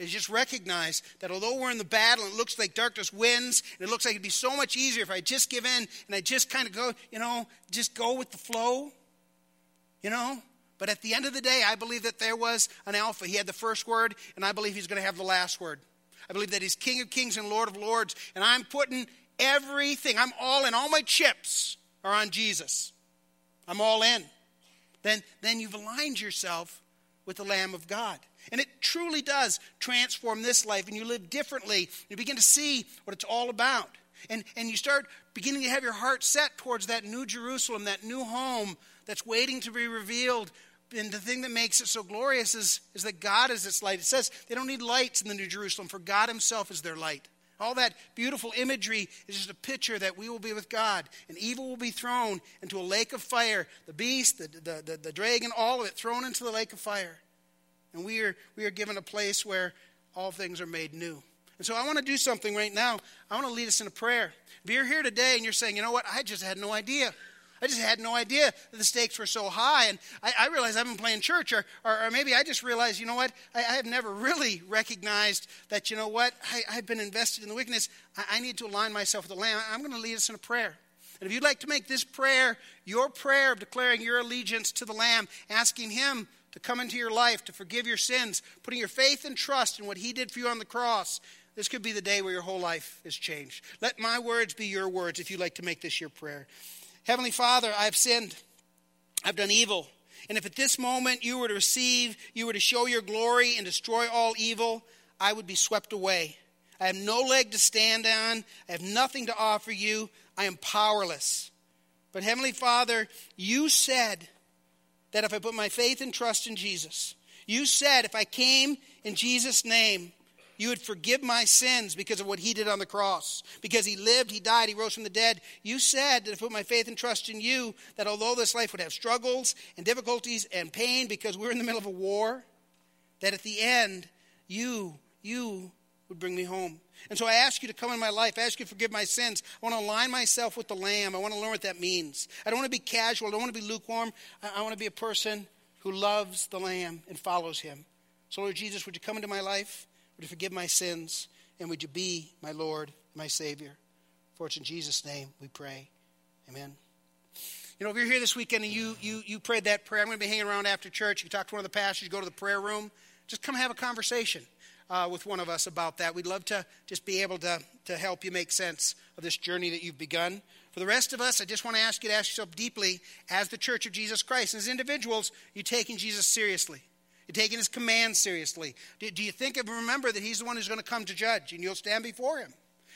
Is 0.00 0.10
just 0.10 0.28
recognize 0.28 1.04
that 1.20 1.30
although 1.30 1.56
we're 1.56 1.70
in 1.70 1.78
the 1.78 1.84
battle 1.84 2.24
and 2.24 2.34
it 2.34 2.36
looks 2.36 2.58
like 2.58 2.74
darkness 2.74 3.12
wins, 3.12 3.62
and 3.78 3.86
it 3.86 3.92
looks 3.92 4.04
like 4.04 4.14
it'd 4.14 4.24
be 4.24 4.28
so 4.28 4.56
much 4.56 4.76
easier 4.76 5.04
if 5.04 5.10
I 5.12 5.20
just 5.20 5.48
give 5.48 5.64
in 5.64 5.86
and 6.08 6.16
I 6.16 6.22
just 6.22 6.50
kind 6.50 6.66
of 6.66 6.74
go, 6.74 6.94
you 7.12 7.20
know, 7.20 7.46
just 7.70 7.94
go 7.94 8.14
with 8.14 8.32
the 8.32 8.38
flow, 8.38 8.90
you 10.02 10.10
know. 10.10 10.42
But 10.78 10.88
at 10.88 11.00
the 11.00 11.14
end 11.14 11.26
of 11.26 11.32
the 11.32 11.40
day, 11.40 11.62
I 11.64 11.76
believe 11.76 12.02
that 12.02 12.18
there 12.18 12.34
was 12.34 12.68
an 12.86 12.96
Alpha. 12.96 13.24
He 13.24 13.36
had 13.36 13.46
the 13.46 13.52
first 13.52 13.86
word, 13.86 14.16
and 14.34 14.44
I 14.44 14.50
believe 14.50 14.74
he's 14.74 14.88
going 14.88 15.00
to 15.00 15.06
have 15.06 15.16
the 15.16 15.22
last 15.22 15.60
word. 15.60 15.78
I 16.28 16.32
believe 16.32 16.50
that 16.50 16.62
He's 16.62 16.74
King 16.74 17.00
of 17.00 17.10
Kings 17.10 17.36
and 17.36 17.48
Lord 17.48 17.68
of 17.68 17.76
Lords. 17.76 18.14
And 18.34 18.42
I'm 18.42 18.64
putting 18.64 19.06
everything, 19.38 20.18
I'm 20.18 20.32
all 20.40 20.64
in. 20.64 20.74
All 20.74 20.88
my 20.88 21.02
chips 21.02 21.76
are 22.04 22.12
on 22.12 22.30
Jesus. 22.30 22.92
I'm 23.68 23.80
all 23.80 24.02
in. 24.02 24.24
Then, 25.02 25.22
then 25.42 25.60
you've 25.60 25.74
aligned 25.74 26.20
yourself 26.20 26.82
with 27.26 27.36
the 27.36 27.44
Lamb 27.44 27.74
of 27.74 27.86
God. 27.86 28.18
And 28.52 28.60
it 28.60 28.68
truly 28.80 29.22
does 29.22 29.58
transform 29.80 30.42
this 30.42 30.64
life, 30.64 30.86
and 30.86 30.96
you 30.96 31.04
live 31.04 31.30
differently. 31.30 31.88
You 32.08 32.16
begin 32.16 32.36
to 32.36 32.42
see 32.42 32.86
what 33.04 33.14
it's 33.14 33.24
all 33.24 33.50
about. 33.50 33.88
And, 34.30 34.44
and 34.56 34.68
you 34.68 34.76
start 34.76 35.06
beginning 35.34 35.62
to 35.62 35.68
have 35.68 35.82
your 35.82 35.92
heart 35.92 36.24
set 36.24 36.56
towards 36.56 36.86
that 36.86 37.04
new 37.04 37.26
Jerusalem, 37.26 37.84
that 37.84 38.04
new 38.04 38.24
home 38.24 38.76
that's 39.04 39.26
waiting 39.26 39.60
to 39.60 39.70
be 39.70 39.86
revealed 39.86 40.50
and 40.96 41.10
the 41.10 41.18
thing 41.18 41.42
that 41.42 41.50
makes 41.50 41.80
it 41.80 41.88
so 41.88 42.02
glorious 42.02 42.54
is, 42.54 42.80
is 42.94 43.02
that 43.02 43.20
God 43.20 43.50
is 43.50 43.66
its 43.66 43.82
light. 43.82 43.98
It 43.98 44.04
says 44.04 44.30
they 44.48 44.54
don't 44.54 44.66
need 44.66 44.82
lights 44.82 45.22
in 45.22 45.28
the 45.28 45.34
New 45.34 45.46
Jerusalem, 45.46 45.88
for 45.88 45.98
God 45.98 46.28
Himself 46.28 46.70
is 46.70 46.82
their 46.82 46.96
light. 46.96 47.28
All 47.58 47.74
that 47.76 47.94
beautiful 48.14 48.52
imagery 48.56 49.08
is 49.26 49.36
just 49.36 49.50
a 49.50 49.54
picture 49.54 49.98
that 49.98 50.18
we 50.18 50.28
will 50.28 50.38
be 50.38 50.52
with 50.52 50.68
God, 50.68 51.08
and 51.28 51.38
evil 51.38 51.68
will 51.68 51.76
be 51.76 51.90
thrown 51.90 52.40
into 52.62 52.78
a 52.78 52.82
lake 52.82 53.12
of 53.12 53.22
fire. 53.22 53.66
The 53.86 53.94
beast, 53.94 54.38
the, 54.38 54.48
the, 54.48 54.82
the, 54.84 54.96
the 54.98 55.12
dragon, 55.12 55.50
all 55.56 55.80
of 55.80 55.86
it 55.86 55.94
thrown 55.94 56.24
into 56.24 56.44
the 56.44 56.50
lake 56.50 56.72
of 56.72 56.78
fire. 56.78 57.18
And 57.94 58.04
we 58.04 58.20
are, 58.20 58.36
we 58.56 58.66
are 58.66 58.70
given 58.70 58.98
a 58.98 59.02
place 59.02 59.46
where 59.46 59.72
all 60.14 60.32
things 60.32 60.60
are 60.60 60.66
made 60.66 60.92
new. 60.92 61.22
And 61.58 61.66
so 61.66 61.74
I 61.74 61.86
want 61.86 61.98
to 61.98 62.04
do 62.04 62.18
something 62.18 62.54
right 62.54 62.72
now. 62.72 62.98
I 63.30 63.34
want 63.36 63.46
to 63.46 63.52
lead 63.52 63.68
us 63.68 63.80
in 63.80 63.86
a 63.86 63.90
prayer. 63.90 64.34
If 64.62 64.70
you're 64.70 64.84
here 64.84 65.02
today 65.02 65.34
and 65.36 65.44
you're 65.44 65.54
saying, 65.54 65.76
you 65.76 65.82
know 65.82 65.92
what, 65.92 66.04
I 66.12 66.22
just 66.22 66.42
had 66.42 66.58
no 66.58 66.72
idea. 66.72 67.14
I 67.62 67.66
just 67.66 67.80
had 67.80 68.00
no 68.00 68.14
idea 68.14 68.52
that 68.70 68.76
the 68.76 68.84
stakes 68.84 69.18
were 69.18 69.26
so 69.26 69.48
high. 69.48 69.86
And 69.86 69.98
I, 70.22 70.32
I 70.40 70.48
realized 70.48 70.76
I've 70.76 70.86
been 70.86 70.96
playing 70.96 71.20
church, 71.20 71.52
or, 71.52 71.64
or, 71.84 72.06
or, 72.06 72.10
maybe 72.10 72.34
I 72.34 72.42
just 72.42 72.62
realized, 72.62 73.00
you 73.00 73.06
know 73.06 73.14
what? 73.14 73.32
I, 73.54 73.60
I, 73.60 73.72
have 73.74 73.86
never 73.86 74.12
really 74.12 74.62
recognized 74.68 75.48
that, 75.68 75.90
you 75.90 75.96
know 75.96 76.08
what? 76.08 76.34
I, 76.52 76.74
have 76.74 76.86
been 76.86 77.00
invested 77.00 77.42
in 77.42 77.48
the 77.48 77.54
wickedness. 77.54 77.88
I, 78.16 78.24
I 78.32 78.40
need 78.40 78.58
to 78.58 78.66
align 78.66 78.92
myself 78.92 79.28
with 79.28 79.36
the 79.36 79.40
Lamb. 79.40 79.58
I'm 79.72 79.80
going 79.80 79.92
to 79.92 79.98
lead 80.00 80.16
us 80.16 80.28
in 80.28 80.34
a 80.34 80.38
prayer. 80.38 80.76
And 81.20 81.26
if 81.26 81.32
you'd 81.32 81.42
like 81.42 81.60
to 81.60 81.66
make 81.66 81.88
this 81.88 82.04
prayer 82.04 82.58
your 82.84 83.08
prayer 83.08 83.52
of 83.52 83.58
declaring 83.58 84.02
your 84.02 84.18
allegiance 84.18 84.70
to 84.72 84.84
the 84.84 84.92
Lamb, 84.92 85.28
asking 85.48 85.90
Him 85.90 86.28
to 86.52 86.60
come 86.60 86.80
into 86.80 86.96
your 86.96 87.10
life, 87.10 87.44
to 87.46 87.52
forgive 87.52 87.86
your 87.86 87.96
sins, 87.96 88.42
putting 88.62 88.78
your 88.78 88.88
faith 88.88 89.24
and 89.24 89.36
trust 89.36 89.78
in 89.80 89.86
what 89.86 89.98
He 89.98 90.12
did 90.12 90.30
for 90.30 90.38
you 90.40 90.48
on 90.48 90.58
the 90.58 90.64
cross, 90.64 91.20
this 91.54 91.68
could 91.68 91.82
be 91.82 91.92
the 91.92 92.02
day 92.02 92.20
where 92.20 92.34
your 92.34 92.42
whole 92.42 92.60
life 92.60 93.00
is 93.02 93.16
changed. 93.16 93.64
Let 93.80 93.98
my 93.98 94.18
words 94.18 94.52
be 94.52 94.66
your 94.66 94.88
words 94.88 95.18
if 95.18 95.30
you'd 95.30 95.40
like 95.40 95.54
to 95.54 95.64
make 95.64 95.80
this 95.80 96.00
your 96.00 96.10
prayer. 96.10 96.46
Heavenly 97.06 97.30
Father, 97.30 97.72
I've 97.78 97.94
sinned. 97.94 98.34
I've 99.24 99.36
done 99.36 99.52
evil. 99.52 99.86
And 100.28 100.36
if 100.36 100.44
at 100.44 100.56
this 100.56 100.76
moment 100.76 101.24
you 101.24 101.38
were 101.38 101.46
to 101.46 101.54
receive, 101.54 102.16
you 102.34 102.46
were 102.46 102.52
to 102.52 102.58
show 102.58 102.86
your 102.86 103.00
glory 103.00 103.56
and 103.56 103.64
destroy 103.64 104.08
all 104.12 104.34
evil, 104.36 104.84
I 105.20 105.32
would 105.32 105.46
be 105.46 105.54
swept 105.54 105.92
away. 105.92 106.36
I 106.80 106.88
have 106.88 106.96
no 106.96 107.20
leg 107.20 107.52
to 107.52 107.58
stand 107.58 108.06
on. 108.06 108.44
I 108.68 108.72
have 108.72 108.82
nothing 108.82 109.26
to 109.26 109.38
offer 109.38 109.70
you. 109.70 110.10
I 110.36 110.46
am 110.46 110.56
powerless. 110.56 111.52
But 112.10 112.24
Heavenly 112.24 112.50
Father, 112.50 113.06
you 113.36 113.68
said 113.68 114.28
that 115.12 115.22
if 115.22 115.32
I 115.32 115.38
put 115.38 115.54
my 115.54 115.68
faith 115.68 116.00
and 116.00 116.12
trust 116.12 116.48
in 116.48 116.56
Jesus, 116.56 117.14
you 117.46 117.66
said 117.66 118.04
if 118.04 118.16
I 118.16 118.24
came 118.24 118.78
in 119.04 119.14
Jesus' 119.14 119.64
name, 119.64 120.12
you 120.56 120.68
would 120.68 120.80
forgive 120.80 121.22
my 121.22 121.44
sins 121.44 121.94
because 121.94 122.20
of 122.20 122.26
what 122.26 122.38
he 122.38 122.54
did 122.54 122.68
on 122.68 122.78
the 122.78 122.86
cross. 122.86 123.42
Because 123.60 123.84
he 123.84 123.96
lived, 123.96 124.30
he 124.30 124.40
died, 124.40 124.68
he 124.68 124.74
rose 124.74 124.94
from 124.94 125.04
the 125.04 125.10
dead. 125.10 125.40
You 125.62 125.78
said 125.78 126.24
that 126.24 126.32
if 126.32 126.42
I 126.42 126.46
put 126.46 126.52
my 126.52 126.62
faith 126.62 126.88
and 126.88 126.96
trust 126.96 127.28
in 127.28 127.40
you, 127.40 127.74
that 127.96 128.06
although 128.06 128.34
this 128.34 128.54
life 128.54 128.72
would 128.72 128.80
have 128.80 128.92
struggles 128.92 129.54
and 129.76 129.84
difficulties 129.84 130.46
and 130.52 130.72
pain 130.72 131.08
because 131.08 131.36
we're 131.36 131.50
in 131.50 131.58
the 131.58 131.64
middle 131.64 131.78
of 131.78 131.86
a 131.86 131.90
war, 131.90 132.44
that 133.20 133.34
at 133.34 133.42
the 133.42 133.60
end, 133.60 134.08
you, 134.46 134.94
you 135.22 135.70
would 136.08 136.18
bring 136.18 136.34
me 136.34 136.44
home. 136.44 136.80
And 137.10 137.18
so 137.18 137.26
I 137.26 137.34
ask 137.34 137.62
you 137.62 137.68
to 137.68 137.74
come 137.74 137.92
in 137.92 138.00
my 138.00 138.10
life. 138.10 138.38
I 138.38 138.42
ask 138.42 138.58
you 138.58 138.64
to 138.64 138.68
forgive 138.68 138.90
my 138.90 139.04
sins. 139.04 139.42
I 139.62 139.66
want 139.66 139.78
to 139.78 139.84
align 139.84 140.10
myself 140.10 140.56
with 140.56 140.68
the 140.68 140.74
Lamb. 140.74 141.14
I 141.14 141.18
want 141.18 141.34
to 141.34 141.40
learn 141.40 141.50
what 141.50 141.62
that 141.62 141.80
means. 141.80 142.28
I 142.44 142.50
don't 142.50 142.58
want 142.58 142.66
to 142.66 142.76
be 142.76 142.78
casual. 142.78 143.28
I 143.28 143.30
don't 143.32 143.40
want 143.40 143.54
to 143.54 143.60
be 143.60 143.66
lukewarm. 143.66 144.12
I, 144.42 144.62
want 144.62 144.72
to 144.72 144.78
be 144.78 144.86
a 144.86 144.90
person 144.90 145.46
who 145.80 145.92
loves 145.92 146.46
the 146.48 146.58
Lamb 146.58 147.02
and 147.08 147.18
follows 147.18 147.60
him. 147.60 147.84
So, 148.28 148.42
Lord 148.42 148.56
Jesus, 148.56 148.86
would 148.86 148.96
you 148.96 149.00
come 149.00 149.16
into 149.16 149.28
my 149.28 149.40
life? 149.40 149.86
Would 150.16 150.24
you 150.24 150.28
forgive 150.28 150.52
my 150.52 150.66
sins? 150.66 151.28
And 151.58 151.70
would 151.70 151.82
you 151.82 151.88
be 151.88 152.30
my 152.42 152.52
Lord, 152.52 152.92
my 153.14 153.26
Savior? 153.26 153.72
For 154.34 154.46
it's 154.46 154.56
in 154.56 154.64
Jesus' 154.64 155.04
name 155.04 155.28
we 155.40 155.48
pray. 155.48 155.88
Amen. 156.48 156.76
You 157.78 157.84
know, 157.84 157.90
if 157.90 157.96
you're 157.96 158.06
here 158.06 158.20
this 158.20 158.36
weekend 158.36 158.64
and 158.64 158.72
you, 158.72 158.96
you, 159.00 159.22
you 159.26 159.38
prayed 159.38 159.64
that 159.64 159.84
prayer, 159.84 160.00
I'm 160.00 160.08
going 160.08 160.18
to 160.18 160.24
be 160.24 160.28
hanging 160.28 160.46
around 160.46 160.66
after 160.66 160.88
church. 160.88 161.22
You 161.22 161.28
talk 161.28 161.48
to 161.48 161.54
one 161.54 161.60
of 161.60 161.70
the 161.70 161.76
pastors, 161.78 162.08
go 162.08 162.20
to 162.20 162.24
the 162.24 162.30
prayer 162.30 162.60
room. 162.60 162.90
Just 163.26 163.42
come 163.42 163.54
have 163.54 163.70
a 163.70 163.74
conversation 163.74 164.42
uh, 164.88 165.08
with 165.10 165.26
one 165.26 165.40
of 165.40 165.48
us 165.48 165.66
about 165.66 165.98
that. 165.98 166.14
We'd 166.14 166.26
love 166.26 166.44
to 166.46 166.64
just 166.86 167.04
be 167.04 167.22
able 167.22 167.38
to, 167.38 167.60
to 167.86 167.96
help 167.96 168.24
you 168.24 168.30
make 168.30 168.50
sense 168.50 168.94
of 169.18 169.24
this 169.24 169.36
journey 169.36 169.70
that 169.70 169.82
you've 169.82 169.98
begun. 169.98 170.40
For 170.72 170.80
the 170.80 170.86
rest 170.86 171.12
of 171.12 171.20
us, 171.20 171.40
I 171.40 171.44
just 171.44 171.64
want 171.64 171.76
to 171.76 171.82
ask 171.82 172.02
you 172.02 172.10
to 172.10 172.14
ask 172.14 172.30
yourself 172.30 172.54
deeply, 172.54 173.00
as 173.30 173.48
the 173.48 173.58
church 173.58 173.86
of 173.86 173.92
Jesus 173.92 174.22
Christ, 174.22 174.54
as 174.54 174.68
individuals, 174.68 175.30
are 175.30 175.34
you 175.58 175.62
taking 175.62 175.96
Jesus 175.96 176.26
seriously? 176.26 176.82
You're 177.26 177.34
taking 177.34 177.58
his 177.58 177.68
commands 177.68 178.18
seriously. 178.18 178.74
Do, 179.00 179.10
do 179.10 179.22
you 179.22 179.32
think 179.32 179.56
of 179.56 179.68
remember 179.68 180.12
that 180.12 180.22
he's 180.22 180.38
the 180.38 180.44
one 180.44 180.56
who's 180.56 180.68
going 180.68 180.80
to 180.80 180.84
come 180.84 181.04
to 181.04 181.14
judge 181.14 181.52
and 181.52 181.62
you'll 181.62 181.74
stand 181.74 182.04
before 182.04 182.38
him? 182.38 182.52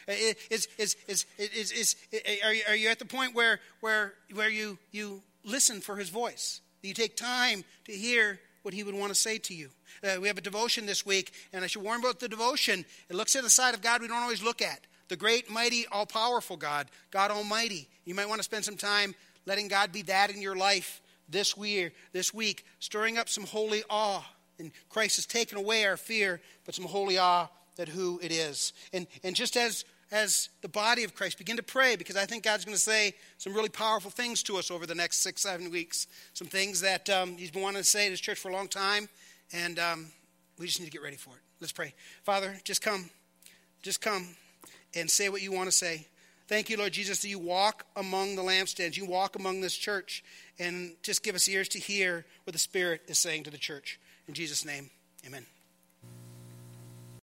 Is, 0.08 0.68
is, 0.78 0.96
is, 1.06 1.26
is, 1.38 1.72
is, 1.72 1.96
are, 2.44 2.54
you, 2.54 2.62
are 2.68 2.76
you 2.76 2.88
at 2.88 2.98
the 2.98 3.04
point 3.04 3.34
where, 3.34 3.60
where, 3.80 4.14
where 4.32 4.48
you, 4.48 4.78
you 4.92 5.22
listen 5.44 5.80
for 5.80 5.96
his 5.96 6.08
voice? 6.08 6.60
Do 6.82 6.88
you 6.88 6.94
take 6.94 7.16
time 7.16 7.64
to 7.84 7.92
hear 7.92 8.40
what 8.62 8.74
he 8.74 8.82
would 8.82 8.94
want 8.94 9.12
to 9.12 9.18
say 9.18 9.38
to 9.38 9.54
you. 9.54 9.70
Uh, 10.04 10.20
we 10.20 10.28
have 10.28 10.38
a 10.38 10.42
devotion 10.42 10.86
this 10.86 11.06
week, 11.06 11.32
and 11.52 11.64
I 11.64 11.66
should 11.66 11.82
warn 11.82 12.00
about 12.00 12.20
the 12.20 12.28
devotion. 12.28 12.84
It 13.08 13.16
looks 13.16 13.36
at 13.36 13.42
the 13.42 13.50
side 13.50 13.74
of 13.74 13.82
God 13.82 14.00
we 14.00 14.08
don't 14.08 14.22
always 14.22 14.42
look 14.42 14.62
at 14.62 14.80
the 15.08 15.16
great, 15.16 15.50
mighty, 15.50 15.86
all 15.90 16.06
powerful 16.06 16.56
God, 16.56 16.88
God 17.10 17.30
Almighty. 17.30 17.88
You 18.04 18.14
might 18.14 18.28
want 18.28 18.38
to 18.38 18.44
spend 18.44 18.64
some 18.64 18.76
time 18.76 19.14
letting 19.44 19.66
God 19.66 19.92
be 19.92 20.02
that 20.02 20.30
in 20.30 20.40
your 20.40 20.56
life 20.56 21.00
this 21.30 21.56
week, 21.56 21.94
this 22.12 22.34
week, 22.34 22.64
stirring 22.78 23.18
up 23.18 23.28
some 23.28 23.44
holy 23.44 23.82
awe. 23.88 24.24
And 24.58 24.72
Christ 24.88 25.16
has 25.16 25.26
taken 25.26 25.56
away 25.56 25.86
our 25.86 25.96
fear, 25.96 26.40
but 26.66 26.74
some 26.74 26.84
holy 26.84 27.18
awe 27.18 27.48
at 27.78 27.88
who 27.88 28.20
it 28.22 28.30
is. 28.30 28.72
And, 28.92 29.06
and 29.24 29.34
just 29.34 29.56
as 29.56 29.84
as 30.12 30.48
the 30.60 30.68
body 30.68 31.04
of 31.04 31.14
Christ, 31.14 31.38
begin 31.38 31.56
to 31.56 31.62
pray 31.62 31.96
because 31.96 32.16
I 32.16 32.26
think 32.26 32.42
God's 32.42 32.64
going 32.64 32.74
to 32.74 32.82
say 32.82 33.14
some 33.38 33.54
really 33.54 33.68
powerful 33.68 34.10
things 34.10 34.42
to 34.44 34.56
us 34.56 34.70
over 34.70 34.86
the 34.86 34.94
next 34.94 35.18
six, 35.18 35.42
seven 35.42 35.70
weeks. 35.70 36.06
Some 36.32 36.48
things 36.48 36.80
that 36.80 37.08
um, 37.08 37.36
He's 37.36 37.50
been 37.50 37.62
wanting 37.62 37.82
to 37.82 37.88
say 37.88 38.06
to 38.06 38.10
His 38.10 38.20
church 38.20 38.38
for 38.38 38.48
a 38.48 38.52
long 38.52 38.68
time, 38.68 39.08
and 39.52 39.78
um, 39.78 40.06
we 40.58 40.66
just 40.66 40.80
need 40.80 40.86
to 40.86 40.92
get 40.92 41.02
ready 41.02 41.16
for 41.16 41.30
it. 41.30 41.42
Let's 41.60 41.72
pray. 41.72 41.94
Father, 42.24 42.56
just 42.64 42.82
come. 42.82 43.08
Just 43.82 44.00
come 44.00 44.34
and 44.94 45.08
say 45.08 45.28
what 45.28 45.42
you 45.42 45.52
want 45.52 45.68
to 45.70 45.76
say. 45.76 46.06
Thank 46.50 46.68
you, 46.68 46.76
Lord 46.76 46.92
Jesus, 46.92 47.22
that 47.22 47.28
you 47.28 47.38
walk 47.38 47.86
among 47.94 48.34
the 48.34 48.42
lampstands. 48.42 48.96
You 48.96 49.06
walk 49.06 49.36
among 49.36 49.60
this 49.60 49.76
church 49.76 50.24
and 50.58 50.96
just 51.00 51.22
give 51.22 51.36
us 51.36 51.48
ears 51.48 51.68
to 51.68 51.78
hear 51.78 52.26
what 52.42 52.54
the 52.54 52.58
Spirit 52.58 53.02
is 53.06 53.18
saying 53.18 53.44
to 53.44 53.52
the 53.52 53.56
church. 53.56 54.00
In 54.26 54.34
Jesus' 54.34 54.64
name, 54.64 54.90
amen. 55.24 55.46